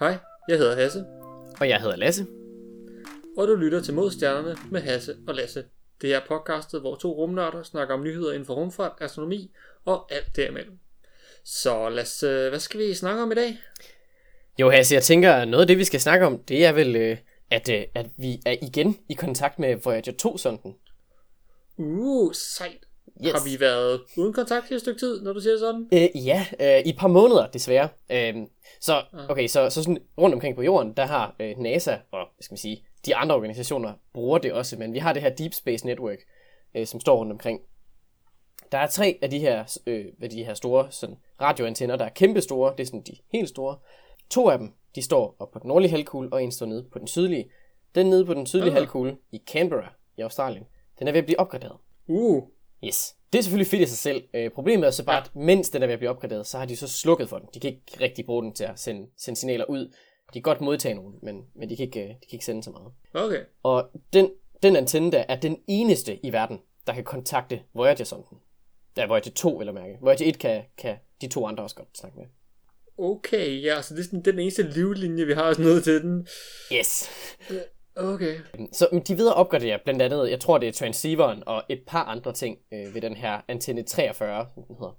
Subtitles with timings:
[0.00, 0.18] Hej,
[0.48, 1.04] jeg hedder Hasse,
[1.60, 2.26] Og jeg hedder Lasse.
[3.36, 5.64] og du lytter til Modstjernerne med Hasse og Lasse.
[6.00, 9.50] Det er podcastet, hvor to rumnørder snakker om nyheder inden for rumfart, astronomi
[9.84, 10.78] og alt derimellem.
[11.44, 13.58] Så Lasse, hvad skal vi snakke om i dag?
[14.58, 17.16] Jo, Hasse, jeg tænker, noget af det, vi skal snakke om, det er vel, øh,
[17.50, 20.74] at, øh, at vi er igen i kontakt med Voyager 2-sonden.
[21.76, 22.84] Uh, sejt.
[23.24, 23.32] Yes.
[23.32, 25.88] Har vi været uden kontakt i et stykke tid, når du siger sådan?
[25.92, 27.88] Øh, ja, øh, i et par måneder desværre.
[28.10, 28.34] Øh,
[28.80, 32.42] så, okay, så, så sådan rundt omkring på jorden, der har øh, NASA og hvad
[32.42, 35.54] skal man sige, de andre organisationer bruger det også, men vi har det her Deep
[35.54, 36.18] Space Network,
[36.74, 37.60] øh, som står rundt omkring.
[38.72, 42.08] Der er tre af de her, øh, af de her store sådan, radioantenner, der er
[42.08, 43.76] kæmpe store, det er sådan de helt store.
[44.30, 46.98] To af dem, de står op på den nordlige halvkugle, og en står nede på
[46.98, 47.50] den sydlige.
[47.94, 48.74] Den nede på den sydlige Ah.
[48.74, 50.64] halvkugle i Canberra i Australien,
[50.98, 51.76] den er ved at blive opgraderet.
[52.06, 52.42] Uh,
[52.84, 53.14] Yes.
[53.32, 54.24] Det er selvfølgelig fedt i sig selv.
[54.34, 56.66] Øh, problemet er så bare, at mens den er ved at blive opgraderet, så har
[56.66, 57.48] de så slukket for den.
[57.54, 59.80] De kan ikke rigtig bruge den til at sende, sende signaler ud.
[60.28, 62.62] De kan godt modtage nogen, men, men de, kan ikke, øh, de kan ikke sende
[62.62, 62.92] så meget.
[63.14, 63.40] okay.
[63.62, 64.30] Og den,
[64.62, 68.38] den antenne der er den eneste i verden, der kan kontakte Voyager-sonden.
[68.96, 69.98] Ja, Voyager 2, eller mærke.
[70.00, 72.26] Voyager 1 kan, kan de to andre også godt snakke med.
[72.98, 76.28] Okay, ja, så det er sådan den eneste livlinje, vi har sådan noget til den.
[76.72, 77.10] Yes.
[77.96, 78.38] Okay.
[78.72, 81.82] Så men de ved at opgradere blandt andet, jeg tror det er transceiveren og et
[81.86, 84.98] par andre ting øh, ved den her antenne 43, som den hedder.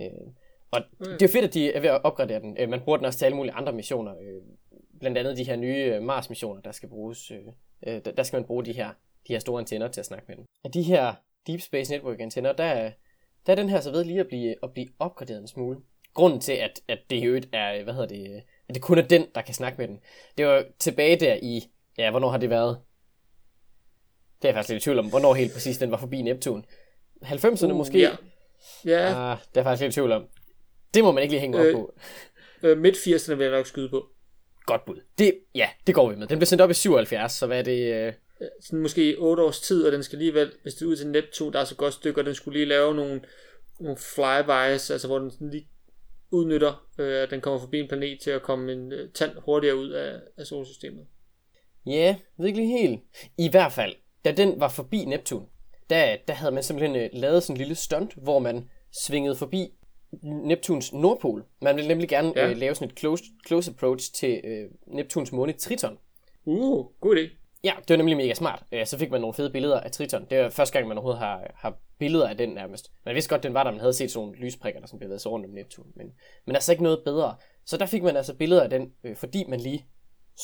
[0.00, 0.32] Øh,
[0.70, 2.56] og det er fedt, at de er ved at opgradere den.
[2.60, 4.12] Øh, man bruger den også til alle mulige andre missioner.
[4.12, 4.42] Øh,
[5.00, 7.30] blandt andet de her nye øh, Mars-missioner, der skal bruges.
[7.30, 7.38] Øh,
[7.86, 8.88] øh, der, der skal man bruge de her,
[9.28, 10.44] de her store antenner til at snakke med den.
[10.64, 11.14] Af de her
[11.46, 12.90] Deep Space Network antenner, der, er-
[13.46, 15.78] der er den her så ved lige at blive, at blive opgraderet en smule.
[16.14, 19.02] Grunden til, at, at det i øvrigt er, hvad hedder det, at det kun er
[19.08, 20.00] den, der kan snakke med den.
[20.38, 22.78] Det var tilbage der i, ja, hvornår har det været?
[24.42, 26.64] Det er jeg faktisk lidt i tvivl om, hvornår helt præcis den var forbi Neptun.
[27.24, 27.98] 90'erne uh, måske?
[27.98, 28.16] Ja,
[28.84, 30.26] ja Ah, det er jeg faktisk lidt i tvivl om.
[30.94, 31.66] Det må man ikke lige hænge øh.
[31.66, 31.94] Op på.
[32.62, 34.08] øh, midt 80'erne vil jeg nok skyde på.
[34.66, 35.00] Godt bud.
[35.18, 36.26] Det, ja, det går vi med.
[36.26, 37.94] Den blev sendt op i 77, så hvad er det?
[37.94, 38.12] Øh...
[38.60, 41.52] sådan måske 8 års tid, og den skal alligevel, hvis det er ud til Neptun,
[41.52, 43.20] der er så godt stykke, og den skulle lige lave nogle,
[43.80, 45.68] nogle flybys, altså hvor den sådan lige
[46.30, 49.76] udnytter, øh, at den kommer forbi en planet til at komme en øh, tand hurtigere
[49.76, 51.06] ud af, af solsystemet.
[51.86, 53.00] Ja, ved ikke lige helt.
[53.38, 55.46] I hvert fald, da den var forbi Neptun,
[55.90, 59.72] der, der havde man simpelthen øh, lavet sådan en lille stunt, hvor man svingede forbi
[60.22, 61.44] Neptuns nordpol.
[61.62, 62.50] Man ville nemlig gerne ja.
[62.50, 65.98] øh, lave sådan et close, close approach til øh, Neptuns måne Triton.
[66.44, 67.36] Uh, god idé.
[67.64, 68.62] Ja, det var nemlig mega smart.
[68.72, 70.26] Øh, Så fik man nogle fede billeder af Triton.
[70.30, 72.92] Det var første gang, man overhovedet har, har billeder af den nærmest.
[73.04, 75.18] Man vidste godt, den var der, man havde set sådan nogle lysprikker, der sådan bevægede
[75.18, 75.86] sig rundt om Neptun.
[75.96, 76.06] Men,
[76.46, 77.36] men altså ikke noget bedre.
[77.66, 79.86] Så der fik man altså billeder af den, øh, fordi man lige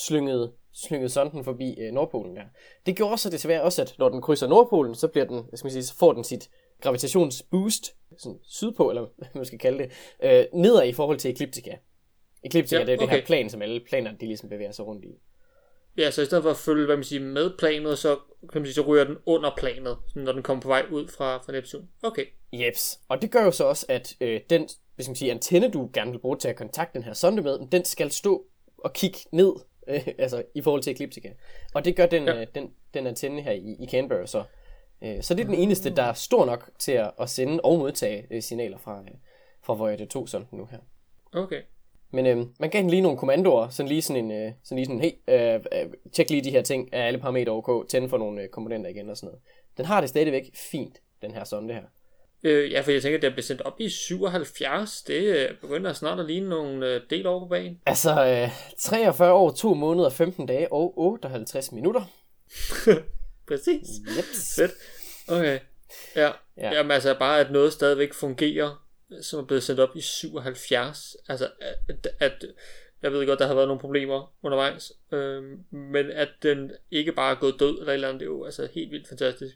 [0.06, 0.52] slyngede,
[0.84, 2.42] slyngede sonden forbi øh, Nordpolen der.
[2.86, 5.72] Det gjorde så desværre også, at når den krydser Nordpolen, så, bliver den, skal man
[5.72, 6.50] sige, så får den sit
[6.80, 9.92] gravitationsboost, sådan sydpå, eller hvad man skal kalde det,
[10.22, 11.76] øh, nedad i forhold til ekliptika.
[12.42, 15.04] Ekliptika, Ja, det er det her plan, som alle planer, de ligesom bevæger sig rundt
[15.04, 15.08] i.
[15.98, 18.16] Ja, så i stedet for at følge, hvad man siger, med planet, så,
[18.52, 21.36] kan man sige, så ryger den under planet, når den kommer på vej ud fra,
[21.36, 21.88] fra Neptun.
[22.02, 22.24] Okay.
[22.52, 23.00] Jeps.
[23.08, 26.10] Og det gør jo så også, at øh, den hvis man siger, antenne, du gerne
[26.10, 28.44] vil bruge til at kontakte den her sonde med, den skal stå
[28.78, 29.52] og kigge ned,
[29.86, 31.30] øh, altså i forhold til ekliptika.
[31.74, 32.40] Og det gør den, Ja.
[32.40, 34.44] øh, den, den antenne her i, i Canberra så.
[35.02, 37.78] Øh, så det er den eneste, der er stor nok til at, at sende og
[37.78, 39.14] modtage øh, signaler fra, øh,
[39.62, 40.78] fra Voyager 2 sonden nu her.
[41.32, 41.62] Okay.
[42.10, 44.86] Men øh, man gav den lige nogle kommandoer, sådan lige sådan en, øh, sådan lige
[44.86, 48.18] sådan, hey, øh, øh, tjek lige de her ting, er alle parametre ok, tænd for
[48.18, 49.40] nogle øh, komponenter igen og sådan noget.
[49.76, 51.82] Den har det stadigvæk fint, den her sonde her.
[52.42, 55.02] Øh, ja, for jeg tænker, at det blev sendt op i 77.
[55.02, 57.80] Det øh, begynder snart at ligne nogle øh, del over på banen.
[57.86, 58.48] Altså, øh,
[58.78, 62.02] 43 år, 2 måneder, 15 dage og 58 minutter.
[63.48, 63.86] Præcis.
[64.16, 64.54] Jeps.
[64.56, 64.72] Fedt.
[65.28, 65.58] Okay.
[66.16, 66.22] Ja.
[66.22, 66.30] ja.
[66.56, 66.72] Ja.
[66.72, 68.86] Jamen altså bare, at noget stadigvæk fungerer,
[69.22, 71.16] som er blevet sendt op i 77.
[71.28, 71.50] Altså,
[71.88, 72.44] at, at
[73.02, 77.30] jeg ved godt, der har været nogle problemer undervejs, øhm, men at den ikke bare
[77.30, 79.54] er gået død eller et eller andet, det er jo altså helt vildt fantastisk.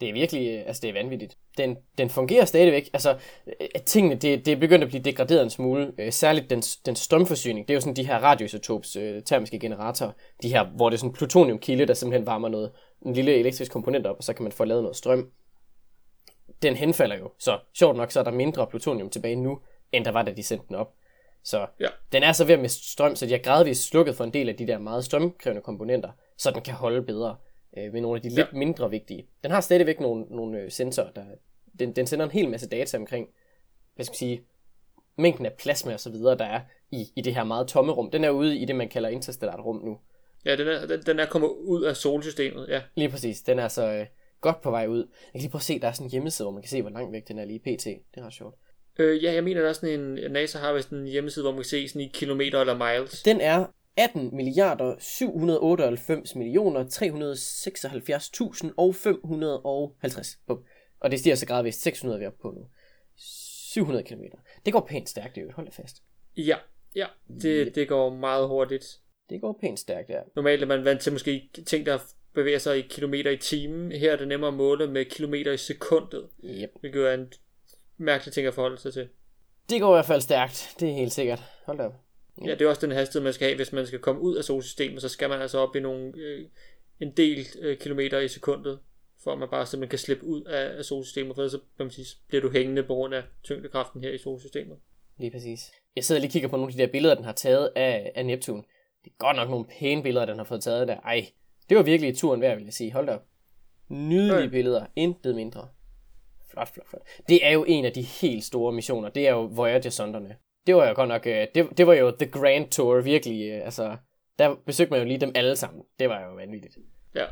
[0.00, 1.38] Det er virkelig, altså det er vanvittigt.
[1.58, 2.90] Den, den fungerer stadigvæk.
[2.92, 3.18] Altså,
[3.60, 5.92] øh, tingene, det, det er begyndt at blive degraderet en smule.
[5.98, 7.68] Øh, særligt den, den strømforsyning.
[7.68, 10.12] Det er jo sådan de her radioisotops øh, termiske generatorer.
[10.42, 12.72] De her, hvor det er sådan plutoniumkilde, der simpelthen varmer noget,
[13.06, 15.30] en lille elektrisk komponent op, og så kan man få lavet noget strøm.
[16.62, 17.30] Den henfalder jo.
[17.38, 19.60] Så sjovt nok, så er der mindre plutonium tilbage nu,
[19.92, 20.92] end der var, da de sendte den op.
[21.44, 21.88] Så Ja.
[22.12, 24.48] den er så ved at miste strøm, så de har gradvist slukket for en del
[24.48, 27.36] af de der meget strømkrævende komponenter, så den kan holde bedre
[27.78, 28.58] øh, ved nogle af de lidt Ja.
[28.58, 29.26] mindre vigtige.
[29.42, 31.24] Den har stadigvæk nogle, nogle øh, sensorer, der
[31.78, 33.28] den, den sender en hel masse data omkring,
[33.94, 34.42] hvad skal man sige,
[35.18, 38.10] mængden af plasma og så videre, der er i, i det her meget tomme rum.
[38.10, 39.98] Den er ude i det, man kalder interstellart rum nu.
[40.44, 42.82] Ja, den er, den, den er kommet ud af solsystemet, ja.
[42.94, 43.42] Lige præcis.
[43.42, 44.06] Den er så øh,
[44.40, 44.98] godt på vej ud.
[44.98, 46.82] Jeg kan lige prøve at se, der er sådan en hjemmeside, hvor man kan se,
[46.82, 47.84] hvor langt væk den er lige pt.
[47.84, 48.54] Det er ret sjovt.
[48.98, 51.58] Øh, ja, jeg mener, der er sådan en, NASA har vist en hjemmeside, hvor man
[51.58, 53.22] kan se sådan i kilometer eller miles.
[53.22, 60.38] Den er 18 milliarder 798 millioner 376.000 og 550.
[60.46, 60.64] Bum.
[61.00, 62.66] Og det stiger så gradvist 600 vi er oppe på nu.
[63.16, 64.22] 700 km.
[64.64, 66.02] Det går pænt stærkt, det hold fast.
[66.36, 66.56] Ja,
[66.94, 67.06] ja,
[67.42, 69.00] det, det går meget hurtigt.
[69.30, 70.20] Det går pænt stærkt, ja.
[70.36, 71.98] Normalt er man vant til måske ting, der
[72.34, 73.92] bevæger sig i kilometer i timen.
[73.92, 76.28] Her er det nemmere at måle med kilometer i sekundet.
[76.44, 76.70] Yep.
[76.80, 77.32] Hvilket er en
[77.96, 79.08] mærkelig ting at forholde sig til.
[79.70, 81.42] Det går i hvert fald stærkt, det er helt sikkert.
[81.66, 82.05] Hold da op.
[82.44, 84.44] Ja, det er også den hastighed, man skal have, hvis man skal komme ud af
[84.44, 86.46] solsystemet, så skal man altså op i nogle, øh,
[87.00, 88.78] en del øh, kilometer i sekundet,
[89.24, 91.86] for at man bare simpelthen kan slippe ud af, af solsystemet, for ellers så kan
[91.86, 94.76] man sige, bliver du hængende på grund af tyngdekraften her i solsystemet.
[95.18, 95.60] Lige præcis.
[95.96, 98.12] Jeg sidder lige og kigger på nogle af de der billeder, den har taget af,
[98.14, 98.64] af Neptun.
[99.04, 100.96] Det er godt nok nogle pæne billeder, den har fået taget der.
[101.00, 101.26] Ej,
[101.68, 102.92] det var virkelig turen værd, vil jeg sige.
[102.92, 103.24] Hold da op.
[103.88, 104.48] Nydelige Ja.
[104.48, 104.86] billeder.
[104.96, 105.68] Intet mindre.
[106.50, 107.02] Flot, flot, flot.
[107.28, 109.08] Det er jo en af de helt store missioner.
[109.08, 110.36] Det er jo Voyager-sonderne.
[110.66, 111.26] Det var jo godt nok...
[111.26, 113.50] Øh, det, det var jo The Grand Tour, virkelig.
[113.50, 113.96] Øh, altså,
[114.38, 115.82] der besøgte man jo lige dem alle sammen.
[115.98, 116.76] Det var jo vanvittigt.
[117.14, 117.26] Ja.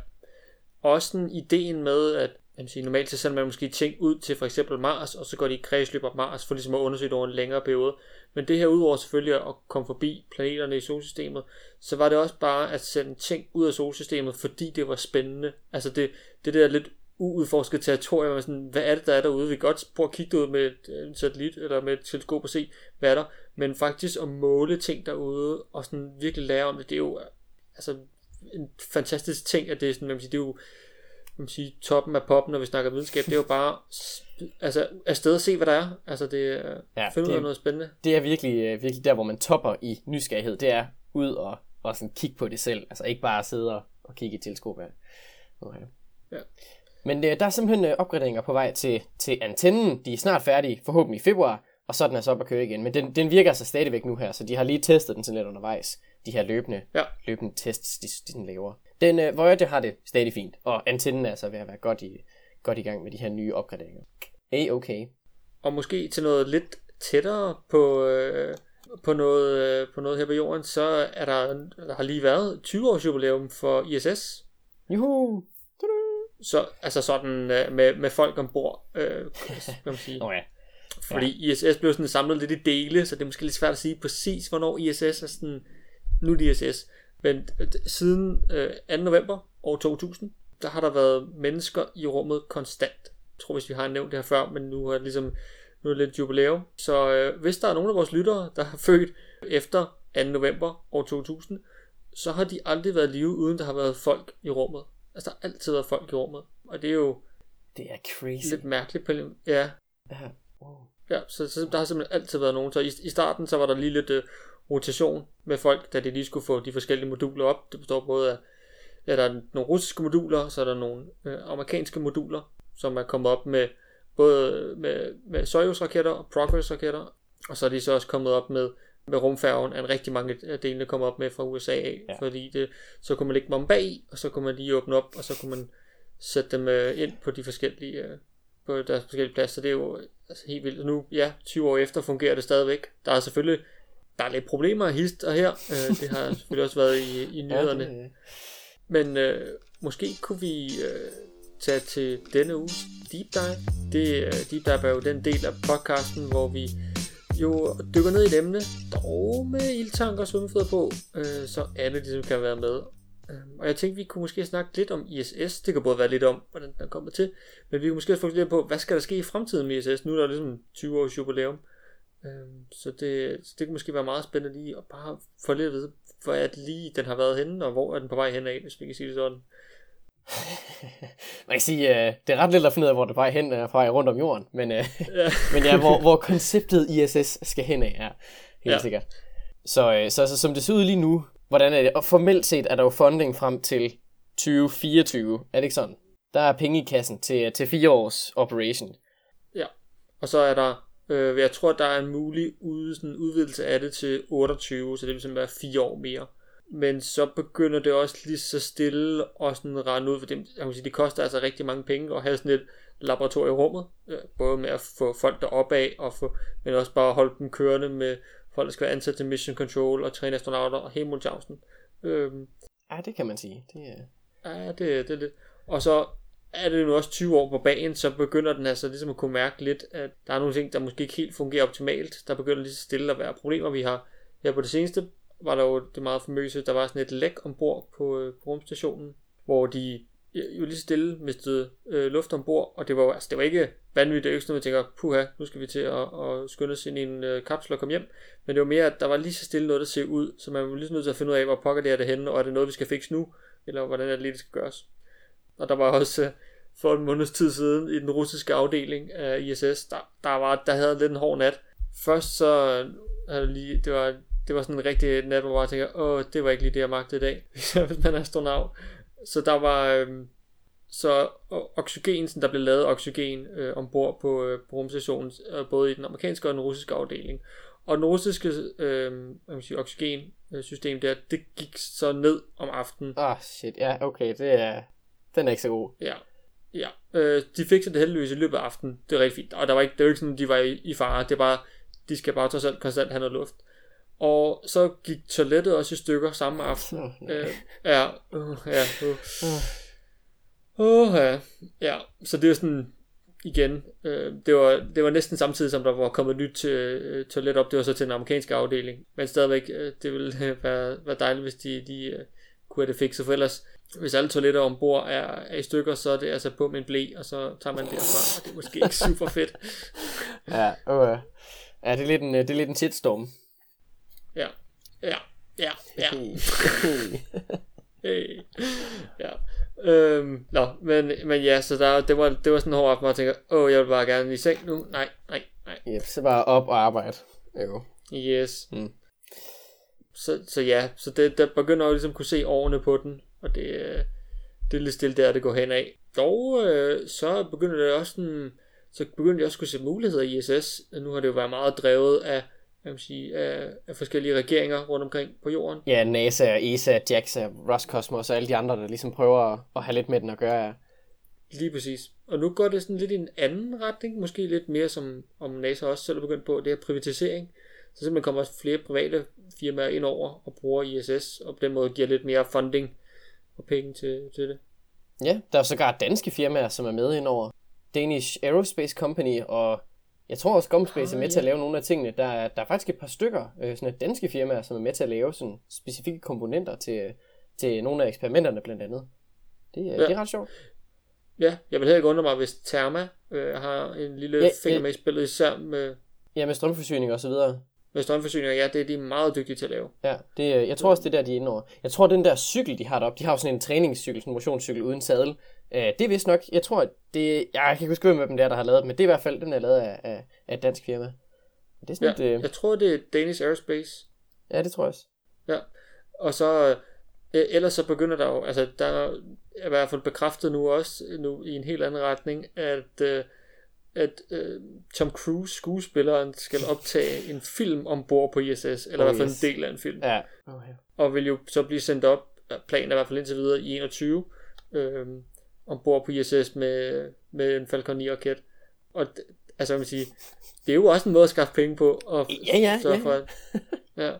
[0.83, 4.37] Også den ideen med, at jeg sige, normalt så sender man måske ting ud til
[4.37, 7.09] for eksempel Mars, og så går de i kredsløb om Mars, for ligesom at undersøge
[7.09, 7.97] det over en længere periode.
[8.35, 11.43] Men det her, udover selvfølgelig at komme forbi planeterne i solsystemet,
[11.81, 15.53] så var det også bare at sende ting ud af solsystemet, fordi det var spændende.
[15.73, 16.11] Altså det,
[16.45, 16.89] det der lidt
[17.25, 19.49] uudforsket territorium, man sådan, hvad er det, der er derude?
[19.49, 22.43] Vi kan godt prøve at kigge ud med et, en satellit eller med et teleskop
[22.43, 23.25] og se, hvad er der.
[23.57, 27.21] Men faktisk at måle ting derude, og sådan virkelig lære om det, det er jo
[27.75, 27.97] altså
[28.55, 30.57] en fantastisk ting, at det er sådan, man kan sige, det er jo
[31.37, 33.79] man kan sige, toppen af poppen, når vi snakker videnskab, det er jo bare
[34.61, 35.91] altså, afsted at se, hvad der er.
[36.07, 37.91] Altså, det er Ja, finde ud af noget spændende.
[38.05, 40.57] Det er virkelig, øh, virkelig der, hvor man topper i nysgerrighed.
[40.57, 42.87] Det er ud og, og sådan kigge på det selv.
[42.91, 44.79] Altså ikke bare sidde og, og kigge i teleskop.
[44.81, 44.87] Ja.
[45.61, 45.81] Okay.
[46.33, 46.39] Ja.
[47.05, 50.03] Men øh, der er simpelthen øh, opgraderinger på vej til, til antennen.
[50.05, 52.65] De er snart færdige, forhåbentlig i februar, og så er den altså op at køre
[52.65, 52.83] igen.
[52.83, 55.37] Men den, den virker altså stadigvæk nu her, så de har lige testet den sådan
[55.39, 55.99] lidt undervejs.
[56.27, 57.03] De her løbende, Ja.
[57.27, 58.73] løbende tests, de, de sådan laver.
[59.01, 62.03] Den øh, Voyager har det stadig fint, og antennen er altså ved at være godt
[62.03, 62.25] i,
[62.63, 64.03] godt i gang med de her nye opgraderinger.
[64.53, 65.07] Hey, okay.
[65.63, 66.77] Og måske til noget lidt
[67.11, 68.57] tættere på, øh,
[69.05, 71.55] på, noget, øh, på noget her på jorden, så er der,
[71.87, 74.45] der har lige været 20 års jubilæum for ISS.
[74.91, 75.43] Juhu!
[76.45, 80.19] Så, altså sådan øh, med, med folk ombord, øh, kan man sige.
[80.25, 80.41] Nå ja,
[81.03, 83.79] Fordi ISS blev sådan samlet lidt i dele, så det er måske lidt svært at
[83.79, 85.67] sige præcis, hvornår ISS er sådan,
[86.23, 86.87] nu er det ISS.
[87.23, 88.97] Men øh, siden øh, 2.
[88.97, 90.31] november år 2000,
[90.63, 93.05] der har der været mennesker i rummet konstant.
[93.05, 95.35] Jeg tror, hvis vi har nævnt det her før, men nu er det ligesom
[95.83, 96.61] nu er det lidt jubilæum.
[96.77, 99.13] Så øh, hvis der er nogen af vores lyttere, der har født
[99.47, 100.25] efter 2.
[100.25, 101.61] november år 2000,
[102.15, 104.83] så har de aldrig været live, uden der har været folk i rummet.
[105.15, 106.43] Altså, der har altid været folk i rummet.
[106.69, 107.21] Og det er jo
[107.77, 108.51] det er crazy.
[108.51, 109.07] lidt mærkeligt.
[109.07, 109.71] På, en- ja,
[110.11, 110.17] Ja.
[110.63, 110.77] Wow.
[111.11, 112.73] Ja, så, så der har simpelthen altid været nogen.
[112.73, 114.23] Så i, i starten, så var der lige lidt øh,
[114.71, 117.73] rotation med folk, da de lige skulle få de forskellige moduler op.
[117.73, 118.37] Det består både af,
[119.07, 123.03] ja, der er nogle russiske moduler, så er der nogle øh, amerikanske moduler, som er
[123.03, 123.69] kommet op med
[124.17, 127.15] både med, med Soyuz-raketter og Progress-raketter,
[127.49, 128.71] og så er de så også kommet op med,
[129.07, 132.15] med rumfærgen, at rigtig mange af delene kommer op med fra USA af, Ja.
[132.27, 132.69] fordi det,
[133.01, 135.25] så kunne man lægge dem om bag, og så kunne man lige åbne op, og
[135.25, 135.71] så kunne man
[136.19, 138.19] sætte dem øh, ind på de forskellige øh,
[138.67, 139.63] på deres forskellige pladser.
[139.63, 139.99] Det er jo
[140.29, 140.87] altså, helt vildt.
[140.87, 142.87] Nu, ja, 20 år efter fungerer det stadigvæk.
[143.05, 143.65] Der er selvfølgelig
[144.19, 145.51] der er lidt problemer hist og her.
[145.51, 147.85] Øh, det har selvfølgelig også været i, i nyhederne.
[147.85, 148.11] Ja, det,
[148.89, 149.49] Men øh,
[149.81, 151.11] måske kunne vi øh,
[151.61, 152.75] tage til denne uges
[153.13, 153.57] Deep Dive.
[153.93, 156.69] Det, øh, Deep Dive er jo den del af podcasten, hvor vi
[157.41, 158.61] jo dykker ned i et emne,
[158.93, 162.81] dog med ildtanker og svømmefødder på, øh, så alle ligesom kan være med.
[163.31, 165.61] Øh, og jeg tænkte, vi kunne måske snakke lidt om ISS.
[165.61, 167.33] Det kan både være lidt om, hvordan den kommer til,
[167.71, 170.05] men vi kunne måske også fokusere på, hvad skal der ske i fremtiden med ISS?
[170.05, 171.59] Nu er der ligesom 20 års jubilæum.
[172.25, 172.31] Øh,
[172.73, 175.73] så det, så det kunne måske være meget spændende lige at bare få lidt at
[175.73, 175.93] vide,
[176.25, 178.47] hvor er det lige, den har været henne, og hvor er den på vej hen
[178.47, 179.39] af, hvis vi kan sige det sådan.
[181.49, 183.31] Man kan sige, uh, det er ret lidt at finde ud af, hvor det bare
[183.31, 184.87] hen er fra rundt om jorden, men, Ja.
[185.55, 188.11] men ja, hvor, hvor konceptet ISS skal hen af, er
[188.65, 188.79] helt ja.
[188.79, 189.05] Sikkert.
[189.67, 191.93] Så, uh, så, så som det ser ud lige nu, hvordan er det?
[191.93, 193.93] Og formelt set er der jo funding frem til
[194.39, 195.97] 2024, er det ikke sådan?
[196.35, 198.95] Der er penge i kassen til, til fire års operation.
[199.55, 199.67] Ja,
[200.21, 203.81] og så er der, øh, jeg tror, der er en mulig ud, sådan udvidelse af
[203.81, 206.27] det til 28, så det vil simpelthen være fire år mere.
[206.75, 210.65] Men så begynder det også lige så stille og sådan rende ud, for det, jeg
[210.65, 212.67] kan sige, det koster altså rigtig mange penge at have sådan et
[213.01, 216.95] laboratorium i rummet, øh, både med at få folk deroppe af, og få, men også
[216.95, 218.17] bare holde dem kørende med
[218.55, 221.61] folk, der skal være ansat til mission control og træne astronauter og hele muligheden.
[222.03, 222.49] Øhm,
[222.91, 223.65] Ja, det kan man sige.
[223.73, 224.03] Det, er...
[224.51, 225.33] Ja, det, det er lidt.
[225.67, 226.07] Og så
[226.53, 229.33] er det nu også 20 år på banen, så begynder den altså ligesom at kunne
[229.33, 232.23] mærke lidt, at der er nogle ting, der måske ikke helt fungerer optimalt.
[232.27, 233.71] Der begynder lige så stille at være problemer.
[233.71, 234.09] Vi har
[234.43, 235.09] her på det seneste,
[235.45, 238.51] var der jo det meget famøse, der var sådan et læk ombord på, øh, på
[238.51, 243.39] rumstationen, hvor de jo lige stille mistede øh, luft ombord, og det var, altså, det
[243.39, 245.79] var ikke vanvittigt, det var ikke sådan, at man tænker, puha, nu skal vi til
[245.79, 248.09] at, at skynde os ind i en øh, kapsel og komme hjem,
[248.47, 250.51] men det var mere, at der var lige så stille noget, der ser ud, så
[250.51, 252.07] man var lige så nødt til at finde ud af, hvor pokker det er det
[252.07, 253.35] henne, og er det noget, vi skal fikse nu,
[253.67, 254.87] eller hvordan er det lige, det skal gøres.
[255.59, 256.31] Og der var også, øh,
[256.81, 260.75] for en måneds tid siden, i den russiske afdeling af ISS, der, der, var, der
[260.75, 261.61] havde lidt en hård nat.
[262.05, 262.95] Først så øh,
[263.29, 264.15] havde lige, det var,
[264.49, 266.81] det var sådan en rigtig nat, hvor jeg tænker, åh, det var ikke lige det,
[266.81, 267.45] jeg magtede i dag,
[267.87, 268.71] hvis man er astronaut.
[269.27, 270.09] Så der var, øh,
[270.89, 271.29] så
[271.77, 276.05] oxygen, der blev lavet oxygen øh, ombord på, øh, på rumstationen, øh, både i den
[276.05, 277.41] amerikanske og den russiske afdeling.
[277.87, 283.15] Og den russiske øh, siger, oxygensystem der, det gik så ned om aftenen.
[283.17, 284.83] Ah, oh, shit, ja, okay, det er,
[285.35, 285.91] den er ikke så god.
[286.01, 286.15] Ja,
[286.75, 286.89] ja.
[287.15, 289.53] Øh, de fik så det heldigvis i løbet af aftenen, det er rigtig fint.
[289.53, 291.37] Og der var ikke, det var ikke sådan, de var i, i fare, det er
[291.37, 291.59] bare,
[292.09, 293.55] de skal bare trods alt konstant have noget luft.
[294.19, 297.15] Og så gik toilettet også i stykker samme aften.
[297.31, 297.49] Øh,
[297.85, 299.49] ja, uh, ja, uh.
[300.79, 301.39] Åh, oh, ja.
[301.81, 301.99] ja.
[302.25, 302.93] Så det er sådan,
[303.45, 307.27] igen, øh, det, var, det var næsten samtidig, som der var kommet nyt til, øh,
[307.27, 307.71] toilet op.
[307.71, 309.07] Det var så til den amerikanske afdeling.
[309.17, 312.25] Men stadigvæk, øh, det ville være, være dejligt, hvis de, de øh,
[312.69, 313.27] kunne have det fikset.
[313.27, 313.67] For ellers,
[313.99, 316.85] hvis alle toiletter ombord er, er i stykker, så er det altså på med en
[316.85, 319.57] blæ, og så tager man det derfra, og det er måske ikke super fedt.
[320.49, 321.19] ja, okay.
[321.85, 323.29] Ja, det er lidt en, det er lidt en shitstorm.
[324.37, 324.49] Ja,
[325.03, 325.17] ja,
[325.59, 326.09] ja, ja.
[328.05, 328.41] hey.
[329.21, 329.31] Ja.
[329.85, 333.03] Øhm, nå, men, men ja, så der, det, var, det var sådan en hård aften,
[333.03, 334.87] hvor jeg tænker, åh, jeg vil bare gerne i seng nu.
[334.91, 335.79] Nej, nej, nej.
[335.89, 337.17] Yep, så bare op og arbejde.
[337.55, 337.83] Jo.
[338.15, 338.69] Yes.
[338.73, 338.93] Mm.
[340.15, 343.55] Så, så ja, så det, der begynder jeg ligesom kunne se årene på den, og
[343.55, 343.65] det,
[344.71, 346.01] det er lidt stille der, det går hen af.
[346.17, 348.53] Dog, øh, så begynder det også sådan,
[348.93, 350.83] så begynder de også at kunne se muligheder i ISS.
[350.93, 352.43] Nu har det jo været meget drevet af
[352.85, 355.83] hvad man sige, af, af forskellige regeringer rundt omkring på jorden.
[355.87, 360.09] Ja, NASA, ESA, JAXA, Roscosmos og alle de andre, der ligesom prøver at, have lidt
[360.09, 360.75] med den at gøre.
[361.51, 362.11] Lige præcis.
[362.27, 365.51] Og nu går det sådan lidt i en anden retning, måske lidt mere som om
[365.51, 367.53] NASA også selv er begyndt på, det er privatisering.
[367.95, 369.25] Så simpelthen kommer også flere private
[369.61, 372.97] firmaer ind over og bruger ISS, og på den måde giver lidt mere funding
[373.57, 374.59] og penge til, til det.
[375.25, 377.51] Ja, der er sågar danske firmaer, som er med ind over.
[377.95, 379.81] Danish Aerospace Company og
[380.29, 382.11] jeg tror også, Gumspace er med til at lave nogle af tingene.
[382.11, 384.81] Der er, der er faktisk et par stykker, øh, sådan et danske firmaer, som er
[384.81, 387.15] med til at lave sådan specifikke komponenter til,
[387.57, 389.09] til nogle af eksperimenterne blandt andet.
[389.75, 389.93] Det, ja.
[389.93, 390.51] det er ret sjovt.
[391.39, 394.81] Ja, jeg vil heller ikke undre mig, hvis Therma øh, har en lille ja, finger
[394.81, 395.97] med i spillet, især med...
[396.37, 397.61] Ja, med strømforsyning og så videre.
[397.95, 399.89] Med strømforsyninger, ja, det er de meget dygtige til at lave.
[400.05, 401.63] Ja, det, jeg tror også, det er der, de er inde over.
[401.83, 404.31] Jeg tror, den der cykel, de har deroppe, de har jo sådan en træningscykel, sådan
[404.31, 405.37] en motionscykel uden sadel,
[405.75, 408.49] Øh, det er vist nok, jeg tror, at det, jeg kan ikke huske, hvem der,
[408.49, 410.27] der har lavet det, men det er i hvert fald, den er lavet af, af,
[410.49, 411.13] af et dansk firma.
[411.81, 412.43] Det er sådan ja, et, øh...
[412.43, 414.07] jeg tror, det er Danish Aerospace.
[414.51, 415.07] Ja, det tror jeg også.
[415.49, 415.59] Ja,
[416.21, 416.77] og så,
[417.35, 419.15] øh, ellers så begynder der jo, altså der er
[419.67, 423.25] i hvert fald bekræftet nu også, nu i en helt anden retning, at, øh,
[423.95, 424.61] at øh,
[424.95, 429.29] Tom Cruise, skuespilleren, skal optage en film ombord på ISS, eller oh, i hvert fald
[429.29, 429.43] yes.
[429.43, 430.01] en del af en film.
[430.03, 430.21] Ja.
[430.47, 430.73] Okay.
[430.97, 432.29] Og vil jo så blive sendt op,
[432.69, 434.25] planen er i hvert fald indtil videre i 21,
[434.73, 435.07] øh,
[435.67, 438.43] ombord på ISS med, med en Falcon 9 raket.
[438.93, 439.07] Og
[439.59, 440.07] altså, vil sige,
[440.67, 442.01] det er jo også en måde at skaffe penge på.
[442.07, 442.97] Og ja, ja, ja.
[442.97, 443.31] For, at,
[444.05, 444.13] ja.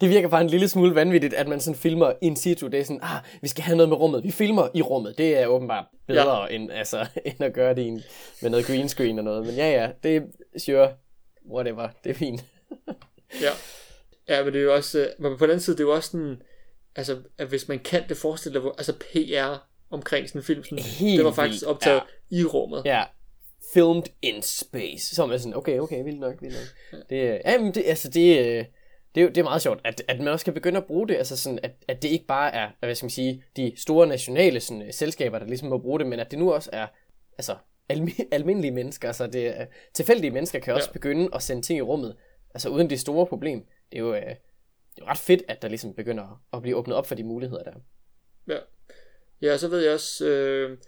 [0.00, 2.66] Det virker bare en lille smule vanvittigt, at man sådan filmer in situ.
[2.66, 4.24] Det er sådan, ah, vi skal have noget med rummet.
[4.24, 5.18] Vi filmer i rummet.
[5.18, 6.54] Det er åbenbart bedre, ja.
[6.54, 8.04] end, altså, end at gøre det
[8.42, 9.46] med noget green screen og noget.
[9.46, 10.20] Men ja, ja, det er
[10.58, 10.92] sure.
[11.52, 11.88] Whatever.
[12.04, 12.44] Det er fint.
[13.44, 13.50] ja.
[14.28, 15.94] Ja, men det er jo også, øh, men på den anden side, det er jo
[15.94, 16.42] også sådan,
[16.96, 20.64] altså, at hvis man kan det forestille dig, altså PR omkring sådan en film.
[20.64, 22.36] Sådan, Helt det var faktisk optaget ja.
[22.36, 22.82] i rummet.
[22.84, 23.04] Ja.
[23.72, 25.14] Filmed in space.
[25.14, 27.00] Så er man sådan, okay, okay, vildt nok, vildt nok.
[27.10, 28.64] Det, ja, men det, altså det, øh,
[29.14, 31.16] det, er, det er meget sjovt, at, at man også kan begynde at bruge det,
[31.16, 34.60] altså sådan, at, at det ikke bare er, hvad skal man sige, de store nationale
[34.60, 36.86] sådan, øh, selskaber, der ligesom må bruge det, men at det nu også er,
[37.38, 37.56] altså,
[37.92, 40.92] almi- almindelige mennesker, altså det tilfældige mennesker kan også ja.
[40.92, 42.16] begynde at sende ting i rummet,
[42.54, 43.66] altså uden det store problem.
[43.92, 44.28] Det er jo, øh, det
[44.98, 47.62] er jo ret fedt, at der ligesom begynder at blive åbnet op for de muligheder
[47.62, 47.72] der.
[48.48, 48.58] Ja,
[49.42, 50.78] Ja, så ved jeg også, øh,